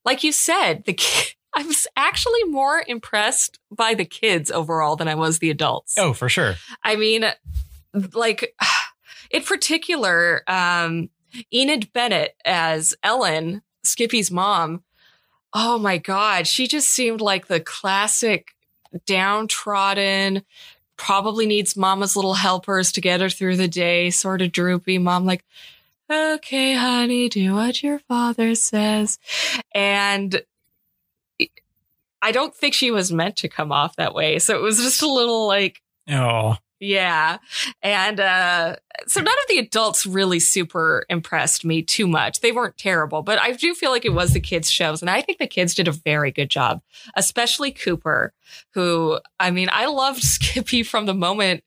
[0.05, 5.09] like you said, the ki- I was actually more impressed by the kids overall than
[5.09, 5.95] I was the adults.
[5.99, 6.55] Oh, for sure.
[6.83, 7.25] I mean,
[8.13, 8.55] like
[9.31, 11.09] in particular, um,
[11.53, 14.83] Enid Bennett as Ellen, Skippy's mom.
[15.53, 16.47] Oh my God.
[16.47, 18.55] She just seemed like the classic
[19.07, 20.43] downtrodden,
[20.97, 25.27] probably needs mama's little helpers to get her through the day, sort of droopy mom,
[25.27, 25.45] like,
[26.11, 29.19] okay, honey, do what your father says.
[29.75, 30.43] And
[32.23, 34.39] I don't think she was meant to come off that way.
[34.39, 37.39] So it was just a little like, Oh, yeah.
[37.83, 42.41] And uh so none of the adults really super impressed me too much.
[42.41, 45.23] They weren't terrible, but I do feel like it was the kids shows and I
[45.23, 46.83] think the kids did a very good job,
[47.15, 48.33] especially Cooper,
[48.75, 51.65] who I mean, I loved Skippy from the moment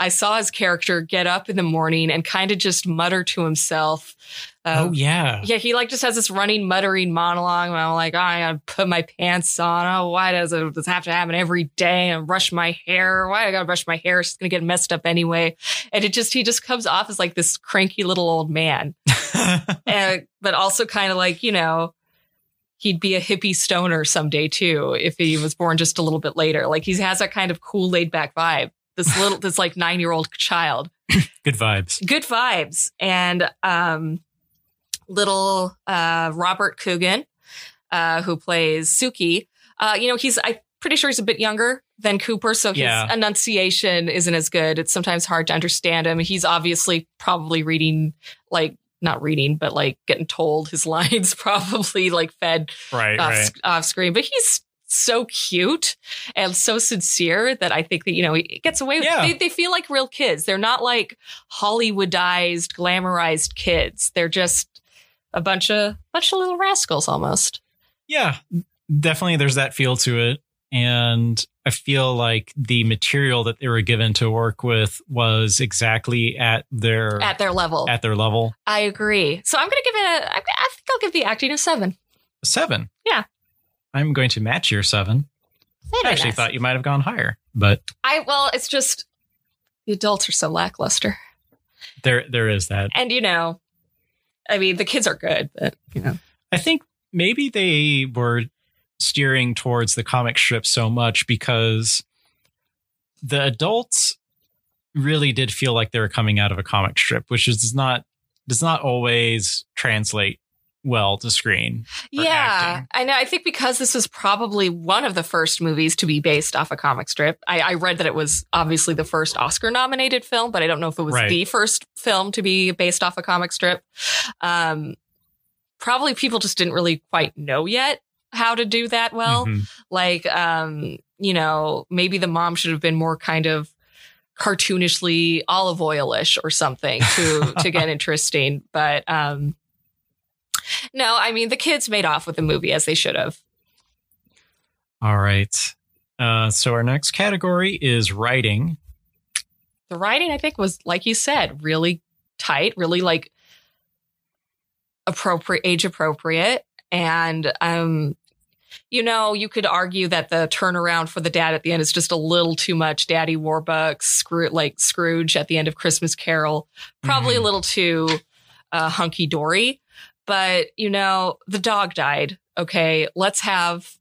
[0.00, 3.44] I saw his character get up in the morning and kind of just mutter to
[3.44, 4.16] himself.
[4.64, 5.40] Uh, oh yeah.
[5.44, 7.68] yeah, he like just has this running, muttering monologue.
[7.68, 9.86] And I'm like, oh, I gotta put my pants on.
[9.86, 12.10] Oh, why does it this have to happen every day?
[12.10, 13.26] And brush my hair.
[13.28, 14.20] Why I gotta brush my hair?
[14.20, 15.56] It's gonna get messed up anyway.
[15.92, 18.94] And it just he just comes off as like this cranky little old man,
[19.86, 21.94] and but also kind of like you know.
[22.78, 26.36] He'd be a hippie stoner someday too if he was born just a little bit
[26.36, 26.66] later.
[26.66, 28.72] Like he has that kind of cool, laid back vibe.
[28.96, 30.90] This little, this like nine year old child
[31.44, 32.04] Good vibes.
[32.04, 34.18] good vibes and um
[35.08, 37.24] little uh robert coogan
[37.90, 39.46] uh who plays suki
[39.80, 42.78] uh you know he's i'm pretty sure he's a bit younger than cooper so his
[42.80, 43.12] Yeah.
[43.12, 48.14] enunciation isn't as good it's sometimes hard to understand him he's obviously probably reading
[48.50, 53.50] like not reading but like getting told his lines probably like fed Right, off, right.
[53.64, 54.60] off screen but he's
[54.94, 55.96] so cute
[56.36, 59.22] and so sincere that I think that, you know, he gets away with Yeah.
[59.26, 60.44] They, they feel like real kids.
[60.44, 61.16] They're not like
[61.50, 64.12] Hollywoodized, glamorized kids.
[64.14, 64.71] They're just
[65.34, 67.60] a bunch of, bunch of little rascals almost.
[68.08, 68.36] Yeah,
[69.00, 70.42] definitely there's that feel to it.
[70.70, 76.38] And I feel like the material that they were given to work with was exactly
[76.38, 77.88] at their At their level.
[77.90, 78.54] at their level.
[78.66, 79.42] I agree.
[79.44, 81.58] So I'm going to give it a, I I think I'll give the acting a
[81.58, 81.96] seven.
[82.42, 82.88] Seven.
[83.04, 83.24] Yeah.
[83.92, 85.28] I'm going to match your seven.
[85.94, 86.36] I actually nice.
[86.36, 89.04] thought you might have gone higher, but I, well, it's just
[89.86, 91.18] the adults are so lackluster.
[92.02, 92.88] there there is that.
[92.94, 93.60] And, you know,
[94.48, 96.18] I mean, the kids are good, but, you know.
[96.50, 98.44] I think maybe they were
[98.98, 102.02] steering towards the comic strip so much because
[103.22, 104.16] the adults
[104.94, 108.04] really did feel like they were coming out of a comic strip, which is not
[108.48, 110.40] does not always translate
[110.84, 111.86] well to screen.
[112.10, 112.88] Yeah, acting.
[112.92, 113.14] I know.
[113.14, 116.70] I think because this was probably one of the first movies to be based off
[116.70, 117.38] a comic strip.
[117.46, 120.80] I, I read that it was obviously the first Oscar nominated film, but I don't
[120.80, 121.28] know if it was Right.
[121.28, 123.82] the first film to be based off a comic strip.
[124.40, 124.94] Um,
[125.78, 128.00] probably people just didn't really quite know yet
[128.32, 129.46] how to do that well.
[129.46, 129.68] Mhm.
[129.90, 133.72] Like, um, you know, maybe the mom should have been more kind of
[134.38, 138.62] cartoonishly olive oilish or something to to get interesting.
[138.72, 139.54] But um
[140.92, 143.38] no, I mean the kids made off with the movie as they should have.
[145.00, 145.74] All right.
[146.18, 148.76] Uh, so our next category is writing.
[149.88, 152.00] The writing, I think, was like you said, really
[152.38, 153.30] tight, really like
[155.06, 158.16] appropriate, age appropriate, and um,
[158.90, 161.92] you know, you could argue that the turnaround for the dad at the end is
[161.92, 163.06] just a little too much.
[163.06, 166.68] Daddy Warbucks, screw like Scrooge at the end of Christmas Carol,
[167.02, 167.44] probably a Mhm.
[167.44, 168.08] little too
[168.70, 169.81] uh, hunky dory.
[170.32, 172.38] But you know, the dog died.
[172.56, 173.96] Okay, let's have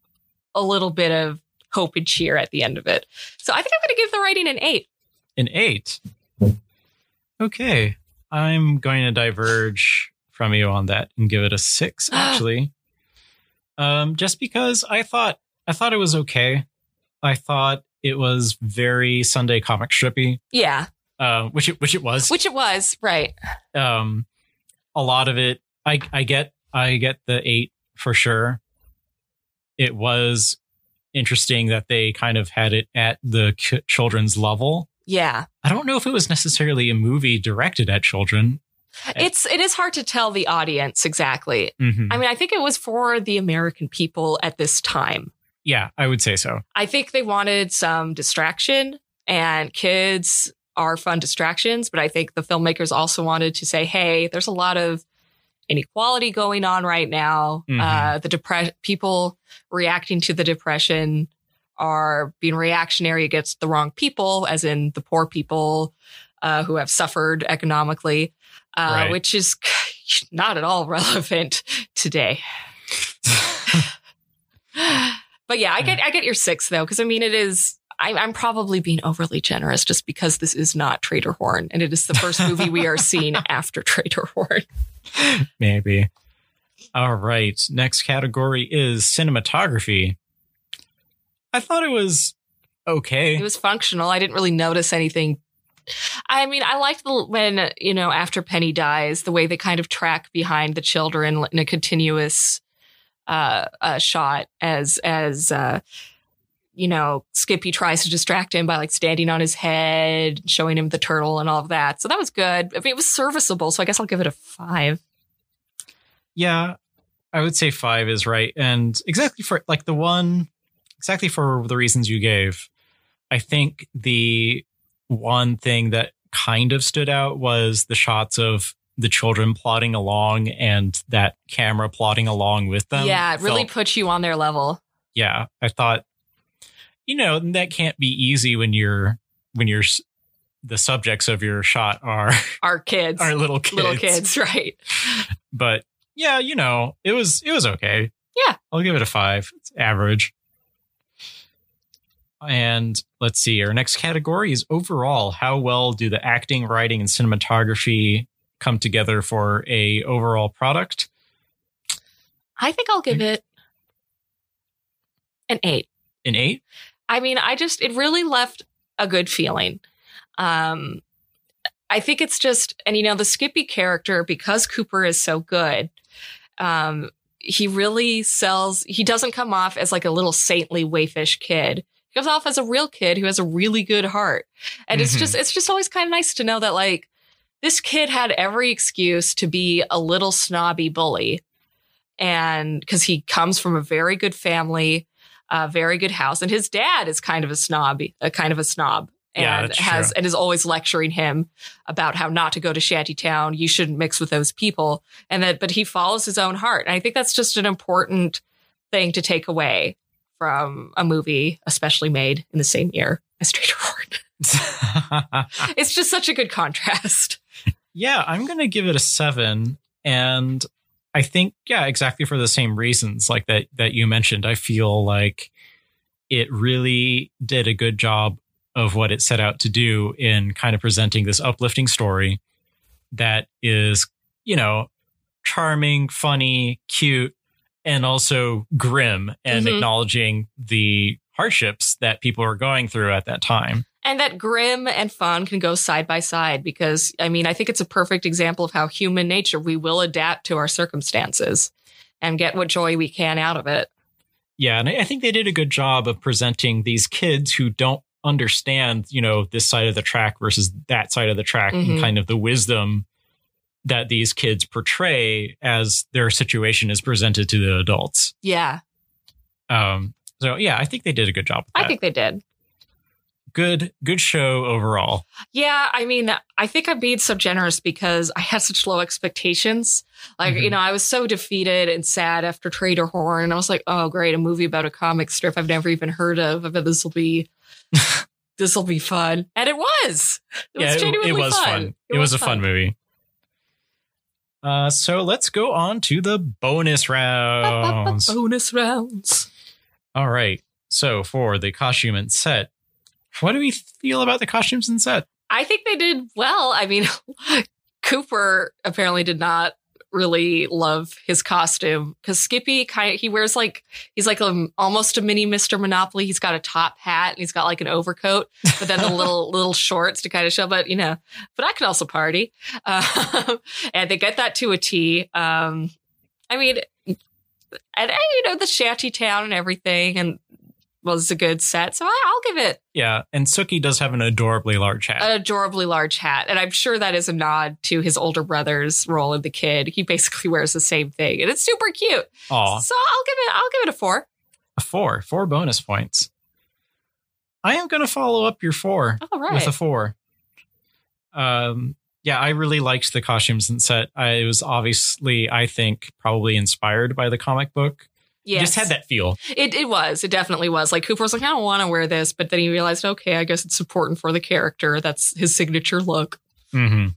[0.55, 1.41] a little bit of
[1.73, 3.05] hope and cheer at the end of it.
[3.37, 4.87] So I think I'm going to give the writing an eight.
[5.35, 5.99] An eight.
[7.41, 7.97] Okay.
[8.31, 12.71] I'm going to diverge from you on that and give it a six, actually.
[13.77, 16.65] um, just because I thought I thought it was okay.
[17.21, 20.85] I thought it was very Sunday comic strippy, Yeah,
[21.19, 22.29] uh, which it which it was.
[22.29, 23.33] which it was, right?
[23.75, 24.25] um,
[24.95, 28.59] a lot of it, I I get I get the eight for sure.
[29.77, 30.57] It was
[31.13, 34.87] interesting that they kind of had it at the k- children's level.
[35.05, 35.45] Yeah.
[35.63, 38.59] I don't know if it was necessarily a movie directed at children.
[39.15, 41.71] It's it is hard to tell the audience exactly.
[41.81, 42.07] Mhm.
[42.11, 45.31] I mean, I think it was for the American people at this time.
[45.63, 46.61] yeah, I would say so.
[46.75, 52.41] I think they wanted some distraction and kids are fun distractions, but I think the
[52.41, 55.03] filmmakers also wanted to say, hey, there's a lot of
[55.71, 57.63] inequality going on right now.
[57.69, 57.79] Mhm.
[57.81, 59.37] Uh, the depression, people
[59.71, 61.27] reacting to the depression
[61.77, 65.93] are being reactionary against the wrong people, as in the poor people
[66.43, 68.33] uh, who have suffered economically,
[68.77, 69.11] uh, Right.
[69.11, 69.55] which is
[70.31, 71.63] not at all relevant
[71.95, 72.39] today.
[75.47, 77.75] but yeah, I get I get your six though, because I mean it is.
[78.01, 81.93] I'm, I'm probably being overly generous just because this is not Trader Horn, and it
[81.93, 84.63] is the first movie we are seeing after Trader Horn.
[85.59, 86.09] Maybe.
[86.95, 87.61] All right.
[87.69, 90.17] Next category is cinematography.
[91.53, 92.33] I thought it was
[92.87, 93.35] okay.
[93.35, 94.09] It was functional.
[94.09, 95.39] I didn't really notice anything.
[96.29, 99.79] I mean, I liked the when you know after Penny dies, the way they kind
[99.79, 102.61] of track behind the children in a continuous
[103.27, 105.81] uh, uh shot as as uh
[106.73, 110.89] you know Skippy tries to distract him by like standing on his head, showing him
[110.89, 112.01] the turtle and all of that.
[112.01, 112.71] So that was good.
[112.75, 113.71] I mean, it was serviceable.
[113.71, 114.99] So I guess I'll give it a five.
[116.35, 116.75] Yeah,
[117.33, 118.53] I would say five is right.
[118.55, 120.47] And exactly for like the one,
[120.97, 122.69] exactly for the reasons you gave,
[123.29, 124.65] I think the
[125.07, 130.47] one thing that kind of stood out was the shots of the children plodding along
[130.49, 133.05] and that camera plodding along with them.
[133.07, 134.79] yeah, it really felt- puts you on their level.
[135.15, 136.05] yeah, I thought,
[137.05, 139.17] you know, that can't be easy when you're,
[139.53, 139.83] when you're,
[140.63, 142.31] the subjects of your shot are,
[142.63, 143.73] Our kids, our little kids.
[143.75, 144.75] little kids, right?
[145.51, 145.83] but
[146.15, 148.11] yeah, you know, it was it was okay.
[148.45, 148.57] Yeah.
[148.71, 149.49] I'll give it a five.
[149.55, 150.33] It's average.
[152.47, 155.31] And let's see, our next category is overall.
[155.31, 158.27] How well do the acting, writing, and cinematography
[158.59, 161.09] come together for a overall product?
[162.59, 163.43] I think I'll give it
[165.49, 165.87] an eight.
[166.25, 166.63] An eight?
[167.11, 168.63] I mean, I just it really left
[168.97, 169.79] a good feeling.
[170.37, 171.01] Um
[171.89, 175.89] I think it's just and you know the Skippy character because Cooper is so good.
[176.57, 181.83] Um he really sells he doesn't come off as like a little saintly waifish kid.
[182.09, 184.45] He comes off as a real kid who has a really good heart.
[184.87, 185.19] And it's Mhm.
[185.19, 187.09] just it's just always kind of nice to know that like
[187.61, 191.41] this kid had every excuse to be a little snobby bully.
[192.19, 195.07] And because he comes from a very good family,
[195.51, 198.57] a very good house, and his dad is kind of a snob, a kind of
[198.57, 200.13] a snob, and that's has true.
[200.17, 201.49] and is always lecturing him
[201.85, 203.53] about how not to go to shantytown.
[203.53, 205.59] You shouldn't mix with those people, and that.
[205.59, 208.41] But he follows his own heart, and I think that's just an important
[208.91, 209.97] thing to take away
[210.39, 214.07] from a movie, especially made in the same year as Trader Horn.
[215.77, 217.39] It's just such a good contrast.
[217.93, 219.77] yeah, I'm going to give it a seven.
[220.03, 220.65] And
[221.13, 224.45] I think, yeah, exactly for the same reasons like that, that you mentioned.
[224.45, 225.51] I feel like
[226.29, 228.37] it really did a good job
[228.75, 232.39] of what it set out to do in kind of presenting this uplifting story
[233.11, 234.07] that is,
[234.45, 234.87] you know,
[235.43, 237.35] charming, funny, cute,
[237.83, 239.75] and also grim and Mhm.
[239.75, 243.85] acknowledging the hardships that people are going through at that time.
[244.03, 247.69] And that grim and fun can go side by side because, I mean, I think
[247.69, 251.71] it's a perfect example of how human nature, we will adapt to our circumstances
[252.21, 253.89] and get what joy we can out of it.
[254.57, 258.01] Yeah, and I think they did a good job of presenting these kids who don't
[258.23, 261.87] understand, you know, this side of the track versus that side of the track and
[261.87, 261.99] Mhm.
[261.99, 263.05] kind of the wisdom
[263.85, 268.35] that these kids portray as their situation is presented to the adults.
[268.43, 268.79] Yeah,
[269.69, 271.63] Um, so yeah, I think they did a good job.
[271.73, 272.43] I think they did.
[273.53, 275.25] Good good show overall.
[275.53, 280.03] Yeah, I mean, I think I'm being so generous because I had such low expectations.
[280.37, 280.71] Like, you Mhm.
[280.71, 283.45] know, I was so defeated and sad after Trader Horn.
[283.45, 286.09] And I was like, oh, great, a movie about a comic strip I've never even
[286.09, 286.65] heard of.
[286.65, 287.49] I bet this will be.
[288.57, 290.39] This will be fun, and it was.
[290.75, 291.95] It yeah, was it, genuinely it was fun.
[292.09, 292.95] It, was, a fun movie.
[294.61, 298.27] Uh, so let's go on to the bonus rounds.
[298.33, 299.49] Bonus rounds.
[300.13, 300.61] All right.
[300.89, 302.69] So for the costume and set,
[303.39, 305.25] what do we feel about the costumes and set?
[305.49, 306.73] I think they did well.
[306.73, 307.05] I mean,
[308.03, 309.73] Cooper apparently did not
[310.11, 313.83] really love his costume because Skippy kind of he wears like
[314.15, 315.79] he's like a, almost a mini Mr.
[315.79, 316.25] Monopoly.
[316.25, 319.49] He's got a top hat and he's got like an overcoat, but then the little
[319.51, 320.67] little shorts to kind of show.
[320.67, 321.17] But you know,
[321.55, 322.51] but I can also party,
[322.85, 323.59] um,
[323.93, 325.29] and they get that to a T.
[325.33, 325.91] Um,
[326.49, 326.77] I mean,
[327.07, 330.39] and you know the shanty town and everything, and
[331.03, 331.95] was a good set.
[331.95, 335.21] So I, I'll give it Yeah, and Sooky does have an adorably large hat.
[335.21, 336.45] an adorably large hat.
[336.49, 339.87] And I'm sure that is a nod to his older brother's role in the kid.
[339.87, 341.41] He basically wears the same thing.
[341.41, 342.25] And it's super cute.
[342.49, 344.27] Aw, So I'll give it I'll give it a four.
[344.77, 346.29] a four, four bonus points.
[347.63, 349.53] I am going to follow up your four All right.
[349.53, 350.15] with a four.
[351.33, 354.09] Um, yeah, I really liked the costumes and set.
[354.15, 358.07] I it was obviously, I think, probably inspired by the comic book.
[358.45, 358.61] It yes.
[358.61, 359.37] Just had that feel.
[359.55, 360.23] It it was.
[360.23, 360.91] It definitely was.
[360.91, 363.35] Like Cooper was like, I don't want to wear this, but then he realized, okay,
[363.35, 364.99] I guess it's important for the character.
[364.99, 366.39] That's his signature look.
[366.71, 367.07] hmm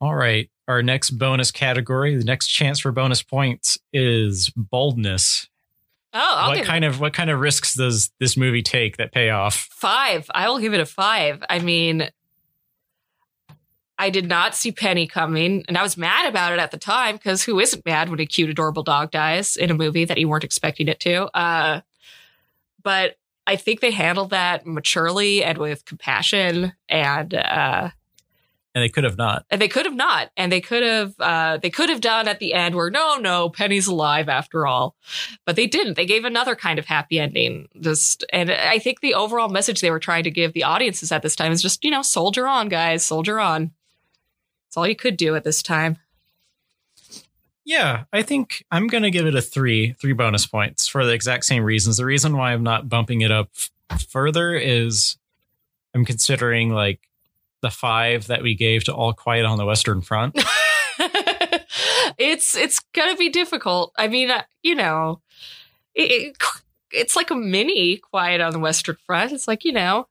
[0.00, 0.48] All right.
[0.66, 5.48] Our next bonus category, the next chance for bonus points is boldness.
[6.14, 9.30] Oh, I'll what kind of what kind of risks does this movie take that pay
[9.30, 9.68] off?
[9.72, 10.30] Five.
[10.32, 11.42] I will give it a five.
[11.50, 12.08] I mean,
[13.98, 17.16] I did not see Penny coming, and I was mad about it at the time
[17.16, 20.28] because who isn't mad when a cute, adorable dog dies in a movie that you
[20.28, 21.24] weren't expecting it to?
[21.36, 21.80] Uh,
[22.82, 23.16] but
[23.46, 27.90] I think they handled that maturely and with compassion, and uh,
[28.74, 29.44] And they could have not.
[29.50, 32.40] and they could have not, and they could have uh, they could have done at
[32.40, 34.96] the end where no, no, Penny's alive after all,
[35.44, 35.94] but they didn't.
[35.94, 37.68] They gave another kind of happy ending.
[37.80, 41.22] Just and I think the overall message they were trying to give the audiences at
[41.22, 43.70] this time is just you know soldier on, guys, soldier on.
[44.74, 45.98] That's all you could do at this time.
[47.64, 51.12] Yeah, I think I'm going to give it a three, three bonus points for the
[51.12, 51.96] exact same reasons.
[51.98, 53.50] The reason why I'm not bumping it up
[53.88, 55.16] f- further is
[55.94, 56.98] I'm considering like
[57.62, 60.34] the five that we gave to All Quiet on the Western Front.
[62.18, 63.92] it's it's gonna be difficult.
[63.96, 65.20] I mean, uh, you know,
[65.94, 66.36] it, it-
[66.90, 69.30] it's like a mini Quiet on the Western Front.
[69.30, 70.08] It's like you know,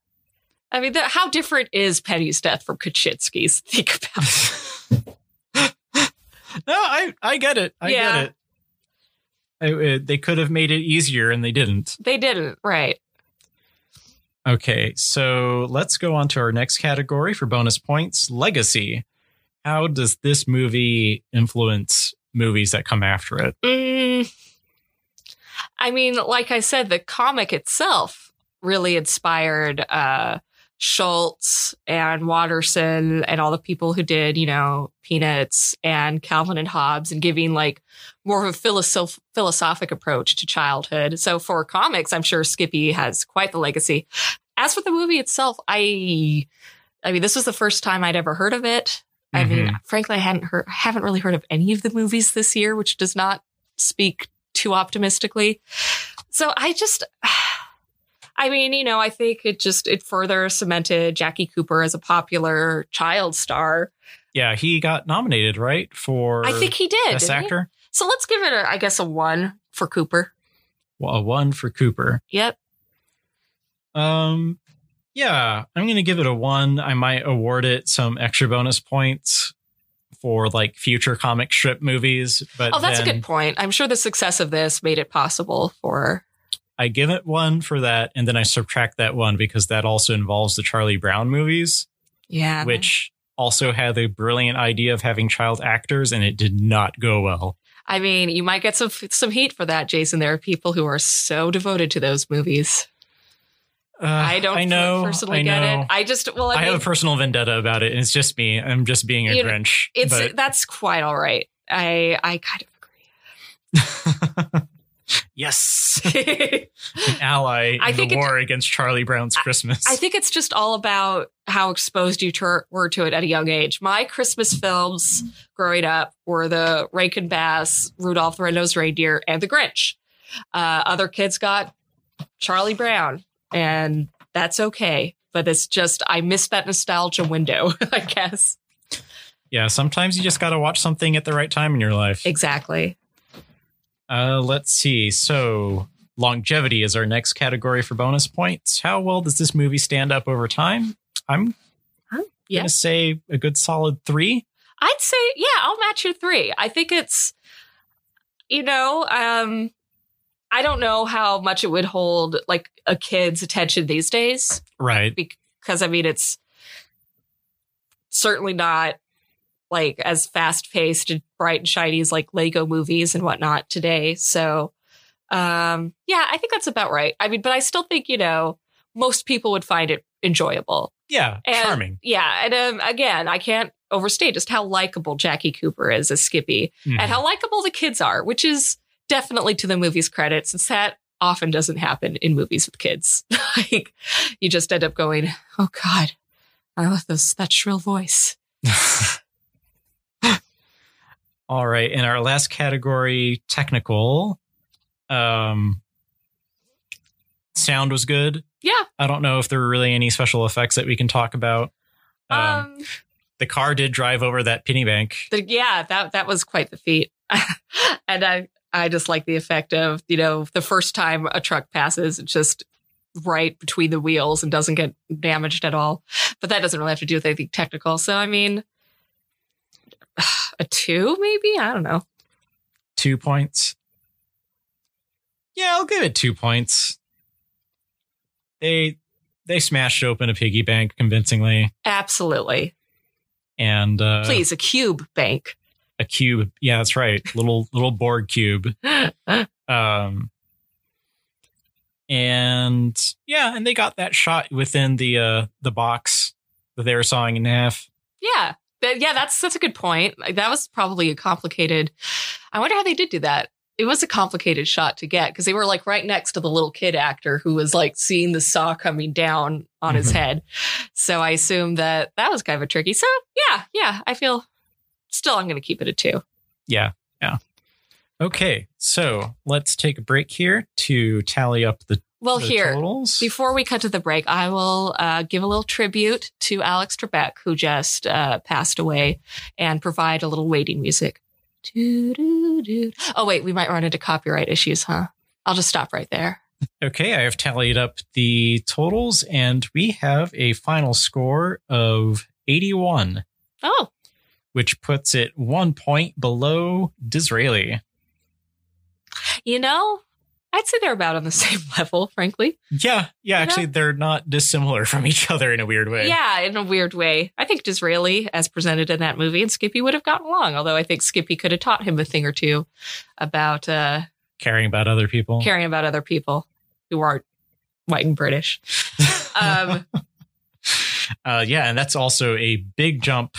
[0.74, 3.60] I mean, the, how different is Penny's death from Katczinsky's?
[3.68, 5.14] Think about.
[5.56, 6.14] it.
[6.68, 7.76] no, I I get it.
[7.80, 8.14] I Yeah.
[8.14, 8.34] get it.
[9.62, 11.96] I- uh, they could have made it easier and they didn't.
[12.02, 13.00] They didn't, right?
[14.46, 19.06] Okay, so let's go on to our next category for bonus points legacy.
[19.64, 23.56] How does this movie influence movies that come after it?
[23.64, 24.34] Mm,
[25.80, 30.40] I mean, like I said, the comic itself really inspired uh,
[30.84, 36.68] Schulz and Watterson and all the people who did, you know, Peanuts and Calvin and
[36.68, 37.82] Hobbes and giving like
[38.26, 41.18] more of a philosoph- philosophic approach to childhood.
[41.20, 44.08] So for comics, I'm sure Skippy has quite the legacy.
[44.58, 46.48] As for the movie itself, I,
[47.02, 49.04] I mean, this was the first time I'd ever heard of it.
[49.32, 49.78] I mean, Mhm.
[49.86, 52.98] frankly, I hadn't heard, haven't really heard of any of the movies this year, which
[52.98, 53.42] does not
[53.78, 55.62] speak too optimistically.
[56.30, 57.06] So I just,
[58.38, 62.00] I mean, you know, I think it just, it further cemented Jackie Cooper as a
[62.00, 63.92] popular child star.
[64.34, 65.94] Yeah, he got nominated, right?
[65.96, 67.12] For I think he did.
[67.12, 67.46] Best didn't he?
[67.46, 67.70] Actor.
[67.92, 70.34] So let's give it, a, I guess, a one for Cooper.
[70.98, 72.22] Well, a one for Cooper.
[72.30, 72.58] Yep.
[73.94, 74.60] Um,
[75.14, 76.80] yeah, I'm gonna give it a one.
[76.80, 79.54] I might award it some extra bonus points
[80.20, 83.58] for like future comic strip movies, but Oh, that's a good point.
[83.60, 86.26] I'm sure the success of this made it possible for.
[86.78, 90.14] I give it one for that, and then I subtract that one because that also
[90.14, 91.88] involves the Charlie Brown movies,
[92.28, 92.64] Yeah.
[92.66, 97.22] which also had the brilliant idea of having child actors, and it did not go
[97.22, 97.58] well.
[97.86, 100.20] I mean, you might get some some heat for that, Jason.
[100.20, 102.88] There are people who are so devoted to those movies.
[104.02, 105.82] Uh, I don't I know, personally I get know.
[105.82, 105.88] it.
[105.90, 108.38] I just well, I, I, mean, have a personal vendetta about it, and it's just
[108.38, 108.60] me.
[108.60, 109.90] I'm just being a You know, Grinch.
[109.94, 111.48] it's but- that's quite all right.
[111.70, 114.68] I I kind of agree.
[115.36, 116.66] yes, an
[117.22, 119.84] ally I in think the it- war against Charlie Brown's Christmas.
[119.88, 123.28] I think it's just all about how exposed you to, were to it at a
[123.28, 123.82] young age.
[123.82, 125.24] My Christmas films
[125.56, 129.96] growing up were the Rankin Bass, Rudolph the Red-Nosed Reindeer, and The Grinch.
[130.54, 131.76] Uh, other kids got
[132.40, 133.24] Charlie Brown,
[133.54, 135.16] and that's okay.
[135.34, 138.58] But it's just I missed that nostalgia window, I guess.
[139.50, 142.26] yeah, sometimes you just got to watch something at the right time in your life.
[142.26, 142.98] Exactly.
[144.10, 145.10] Uh, let's see.
[145.12, 145.88] So,
[146.18, 148.82] longevity is our next category for bonus points.
[148.82, 150.96] How well does this movie stand up over time?
[151.28, 151.56] I'm
[152.50, 152.60] Yeah.
[152.60, 154.46] gonna say a good solid three.
[154.80, 156.54] I'd say, yeah, I'll match your three.
[156.58, 157.34] I think it's,
[158.50, 159.72] you know, um,
[160.52, 165.16] I don't know how much it would hold like a kid's attention these days Right.
[165.16, 166.38] because I mean, it's
[168.10, 168.96] certainly not
[169.74, 174.16] like as fast paced and bright and shiny as like Lego movies and whatnot today.
[174.16, 174.72] So,
[175.32, 177.16] um, yeah, I think that's about right.
[177.20, 178.58] I mean, but I still think, you know,
[178.96, 180.94] most people would find it enjoyable.
[181.10, 181.40] Yeah.
[181.46, 182.00] And- charming.
[182.02, 182.42] Yeah.
[182.46, 186.98] And um, again, I can't overstate just how likable Jackie Cooper is as Skippy Mhm.
[187.00, 188.78] and how likable the kids are, which is
[189.10, 193.24] definitely to the movie's credit, since that often doesn't happen in movies with kids.
[193.58, 193.94] like
[194.40, 196.14] you just end up going, "Oh God,
[196.76, 198.36] I love those that shrill voice."
[201.50, 201.92] All right.
[201.92, 204.40] In our last category, technical.
[205.10, 205.82] Um,
[207.56, 208.44] sound was good.
[208.62, 208.72] Yeah.
[208.98, 211.72] I don't know if there were really any special effects that we can talk about.
[212.30, 212.78] Um, Um,
[213.40, 215.18] the car did drive over that penny bank.
[215.32, 217.12] the, yeah, that that was quite the feat,
[218.08, 221.70] and I I just like the effect of you know the first time a truck
[221.72, 222.64] passes, it's just
[223.26, 226.04] right between the wheels and doesn't get damaged at all.
[226.40, 227.98] But that doesn't really have to do with anything technical.
[227.98, 228.64] So I mean,
[230.60, 232.02] a two maybe I don't know.
[232.96, 233.76] Two points.
[235.56, 236.98] Yeah, I'll give it two points.
[238.62, 238.98] They
[239.46, 242.76] they smashed open a piggy bank convincingly, Absolutely,
[243.58, 245.58] and uh, please a cube bank.
[246.00, 246.50] a cube.
[246.62, 247.22] Yeah, that's right.
[247.36, 248.68] Little little board cube.
[249.70, 250.30] Um,
[252.10, 256.34] and yeah, and they got that shot within the uh the box
[256.76, 257.90] that they were sawing in half.
[258.22, 258.56] Yeah.
[258.84, 260.20] That- yeah, that's that's a good point.
[260.20, 261.90] Like, that was probably a complicated.
[262.52, 263.50] I wonder how they did do that.
[263.80, 266.50] It was a complicated shot to get because they were like right next to the
[266.50, 270.16] little kid actor who was like seeing the saw coming down on his Mhm.
[270.16, 270.42] head.
[270.94, 272.94] So I assume that that was kind of a tricky.
[272.94, 273.08] So
[273.50, 274.46] yeah, yeah, I feel
[275.10, 276.22] still I'm going to keep it a two.
[276.68, 277.38] Yeah, yeah.
[278.22, 283.20] Okay, so let's take a break here to tally up the, Well, here totals.
[283.20, 286.96] Before we cut to the break, I will uh, give a little tribute to Alex
[286.96, 289.20] Trebek, who just uh, passed away,
[289.58, 291.22] and provide a little waiting music.
[291.76, 295.08] Oh, wait, we might run into copyright issues, huh?
[295.46, 296.40] I'll just stop right there.
[296.82, 303.26] Okay, I have tallied up the totals, and we have a final score of 81,
[303.64, 303.90] Oh,
[304.54, 307.82] which puts it one point below Disraeli.
[309.44, 310.00] you know,
[310.56, 312.60] I'd say they're about on the same level, frankly.
[312.70, 313.38] Yeah, yeah, You know?
[313.40, 316.08] actually, they're not dissimilar from each other in a weird way.
[316.08, 317.34] Yeah, in a weird way.
[317.38, 320.76] I think Disraeli, as presented in that movie, and Skippy would have gotten along, although
[320.76, 322.68] I think Skippy could have taught him a thing or two
[323.18, 324.02] about uh,
[324.40, 325.42] Caring about other people.
[325.42, 326.48] caring about other people
[326.90, 327.26] who aren't
[327.88, 328.62] white and British.
[329.36, 329.86] Um,
[331.26, 333.36] uh, yeah, and that's also a big jump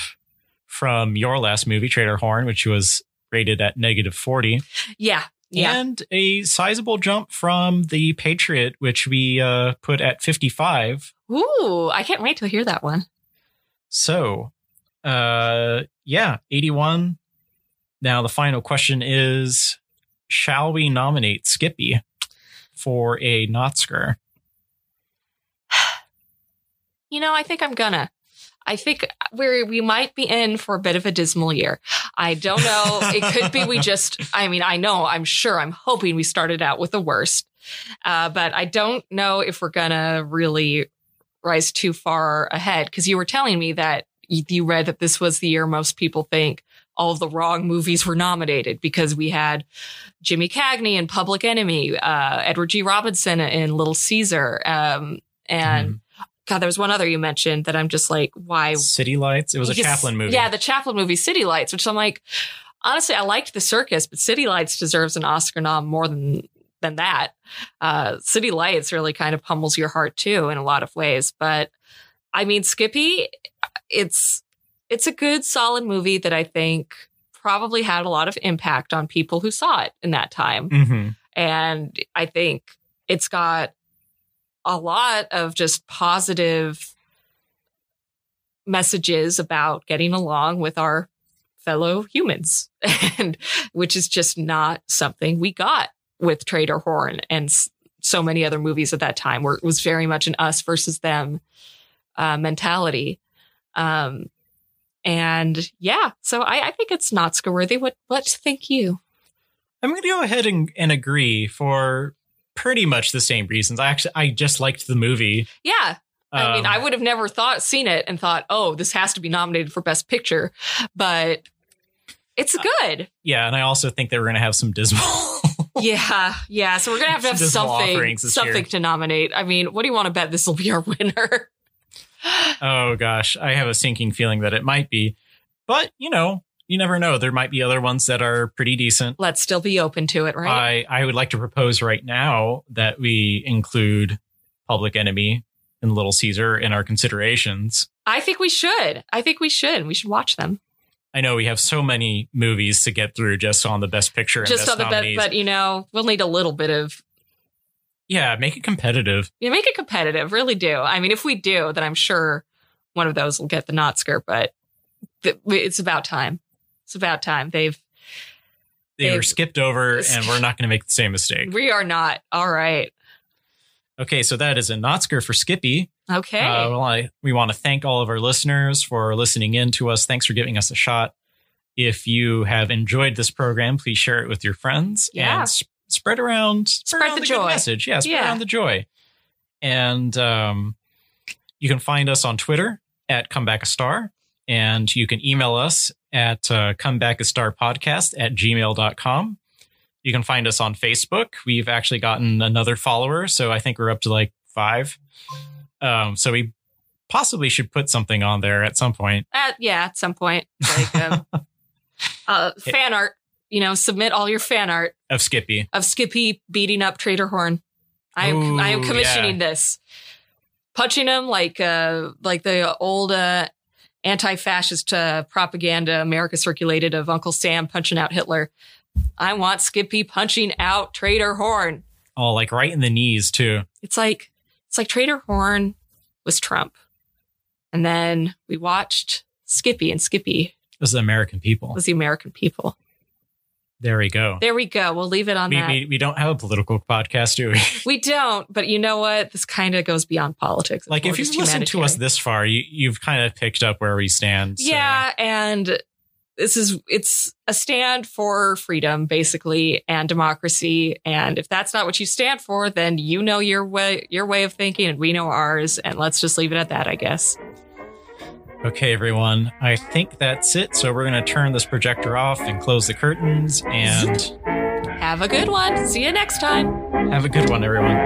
[0.67, 3.01] from your last movie, Trader Horn, which was
[3.31, 4.61] rated at negative 40.
[4.99, 5.23] yeah,
[5.55, 5.77] yeah.
[5.79, 11.15] And a sizable jump from The Patriot, which we uh, put at 55.
[11.31, 13.07] Ooh, I can't wait to hear that one.
[13.89, 14.53] So,
[15.05, 17.19] uh, yeah, 81.
[18.03, 19.79] Now, the final question is
[20.29, 22.01] Shall we nominate Skippy
[22.75, 24.17] for a Notsker?
[27.11, 28.11] You know, I think I'm gonna.
[28.67, 31.81] I think we're we might be in for a bit of a dismal year.
[32.17, 33.01] I don't know.
[33.03, 34.21] It could be we just.
[34.33, 35.05] I mean, I know.
[35.05, 35.61] I'm sure.
[35.61, 37.47] I'm hoping we started out with the worst,
[38.05, 40.87] uh, but I don't know if we're gonna really
[41.43, 42.87] rise too far ahead.
[42.87, 46.27] Because you were telling me that you, read that this was the year most people
[46.31, 46.65] think
[46.97, 49.65] all of the wrong movies were nominated because we had
[50.23, 52.83] Jimmy Cagney in Public Enemy, uh, Edward G.
[52.83, 56.01] Robinson in Little Caesar, um, and Mhm.
[56.47, 58.75] God, there was one other you mentioned that I'm just like, why?
[58.75, 59.55] City Lights.
[59.55, 59.75] It was a.
[59.75, 60.35] Chaplin movie.
[60.35, 62.21] Yeah, the Chaplin movie, City Lights, which I'm like,
[62.83, 66.49] honestly, I liked the circus, but City Lights deserves an Oscar nom more than
[66.83, 67.33] than that.
[67.81, 71.33] Uh, City Lights really kind of pummels your heart too in a lot of ways.
[71.39, 71.71] But
[72.33, 73.29] I mean, Skippy,
[73.89, 74.43] it's
[74.91, 76.95] it's a good, solid movie that I think
[77.33, 80.69] probably had a lot of impact on people who saw it in that time.
[80.69, 82.63] hmm And I think
[83.09, 83.73] it's got
[84.65, 86.95] a lot of just positive
[88.67, 91.09] messages about getting along with our
[91.59, 92.71] fellow humans,
[93.19, 93.37] and
[93.73, 95.91] which is just not something we got
[96.21, 97.51] with Trader Horn and
[98.01, 101.01] so many other movies at that time, where it was very much an us versus
[101.01, 101.41] them
[102.17, 103.21] uh, mentality.
[103.75, 104.27] Um,
[105.05, 107.77] and yeah, so I, I think it's not Oscar worthy.
[107.77, 109.01] What what think you?
[109.83, 112.15] I'm going to go ahead and, and agree for
[112.55, 113.81] pretty much the same reasons.
[113.81, 115.47] I actually I just liked the movie.
[115.63, 115.97] Yeah,
[116.33, 119.13] I mean, Um, I would have never thought seen it and thought, oh, this has
[119.15, 120.53] to be nominated for Best Picture,
[120.97, 121.43] but
[122.37, 123.09] it's good.
[123.23, 125.01] yeah, and I also think they were going to have some dismal.
[125.81, 126.79] yeah, yeah.
[126.79, 128.31] So we're gonna have to have Some dismal something, offerings year.
[128.31, 129.33] something to nominate.
[129.35, 131.51] I mean, what do you want to bet this will be our winner?
[132.63, 135.17] oh gosh, I have a sinking feeling that it might be,
[135.67, 137.19] but you know, you never know.
[137.19, 139.19] There might be other ones that are pretty decent.
[139.19, 140.87] Let's still be open to it, right?
[140.89, 144.19] I I would like to propose right now that we include
[144.69, 145.45] Public Enemy
[145.83, 147.89] and Little Caesar in our considerations.
[148.07, 149.05] I think we should.
[149.13, 149.87] I think we should.
[149.87, 150.61] We should watch them
[151.15, 154.41] I know we have so many movies to get through just on the Best Picture
[154.41, 155.17] and just Best on the nominees.
[155.17, 157.01] but you know, we'll need a little bit of
[158.09, 159.31] yeah, make it competitive.
[159.39, 160.33] you make it competitive.
[160.33, 160.75] Really do.
[160.75, 162.45] I mean, if we do, then I'm sure
[162.95, 164.23] one of those will get the Notsker.
[164.27, 164.53] But
[165.23, 166.41] th- it's about time.
[166.85, 167.51] It's about time.
[167.51, 167.81] They've
[168.99, 171.51] They were skipped over, and we're not going to make the same mistake.
[171.53, 172.21] We are not.
[172.33, 172.93] All right.
[173.99, 175.89] Okay, so that is a Notsker for Skippy.
[176.11, 176.41] Okay.
[176.41, 179.89] Uh, well, I, we want to thank all of our listeners for listening in to
[179.91, 180.05] us.
[180.05, 181.15] Thanks for giving us a shot.
[181.77, 185.41] If you have enjoyed this program, please share it with your friends Yeah.
[185.41, 187.47] and sp- spread around spread, Spread around the good joy.
[187.47, 187.87] message.
[187.87, 188.25] Yeah, spread Yeah.
[188.25, 188.87] around the joy.
[189.63, 190.75] And um,
[191.61, 194.13] you can find us on Twitter at Comeback a Star,
[194.49, 199.37] and you can email us at uh, comeback a star podcast at gmail.com.
[200.05, 201.35] You can find us on Facebook.
[201.45, 204.99] We've actually gotten another follower, so I think we're up to like five.
[205.83, 206.53] Um, so we
[207.09, 209.27] possibly should put something on there at some point.
[209.33, 210.47] at, yeah, at some point,
[210.77, 211.27] like um,
[212.29, 213.13] uh, fan art.
[213.51, 215.69] You know, submit all your fan art of Skippy.
[215.73, 217.63] of Skippy beating up Trader Horn.
[218.17, 219.79] I am Ooh, I am commissioning this,
[220.75, 223.49] punching him like uh like the old uh,
[224.05, 228.51] anti-fascist uh, propaganda America circulated of Uncle Sam punching out Hitler.
[229.19, 231.83] I want Skippy punching out Trader Horn.
[232.17, 233.63] Oh, like right in the knees too.
[233.83, 234.31] It's like
[234.69, 235.75] it's like Trader Horn
[236.25, 236.75] was Trump,
[237.73, 241.75] and then we watched Skippy, and Skippy was the American people.
[241.75, 242.77] was the American people.
[243.85, 244.39] There we go.
[244.41, 244.95] There we go.
[244.95, 245.69] We'll leave it on We, that.
[245.69, 247.61] we, we don't have a political podcast, do we?
[247.85, 249.31] We don't, but you know what?
[249.33, 250.87] This kind of goes beyond politics.
[250.87, 253.83] It's like if you've listened to us this far, you, you've kind of picked up
[253.83, 254.59] where we stand.
[254.59, 255.79] so- yeah, and
[256.39, 260.97] this is it's a stand for freedom, basically, and democracy.
[261.05, 264.45] And if that's not what you stand for, then you know your way your way
[264.45, 265.79] of thinking, and we know ours.
[265.79, 267.37] And let's just leave it at that, I guess.
[268.65, 269.53] Okay, everyone.
[269.61, 270.75] I think that's it.
[270.75, 274.21] So we're going to turn this projector off and close the curtains and
[275.01, 275.87] Have a good one.
[275.87, 276.91] See you next time.
[277.11, 277.97] have a good one, everyone.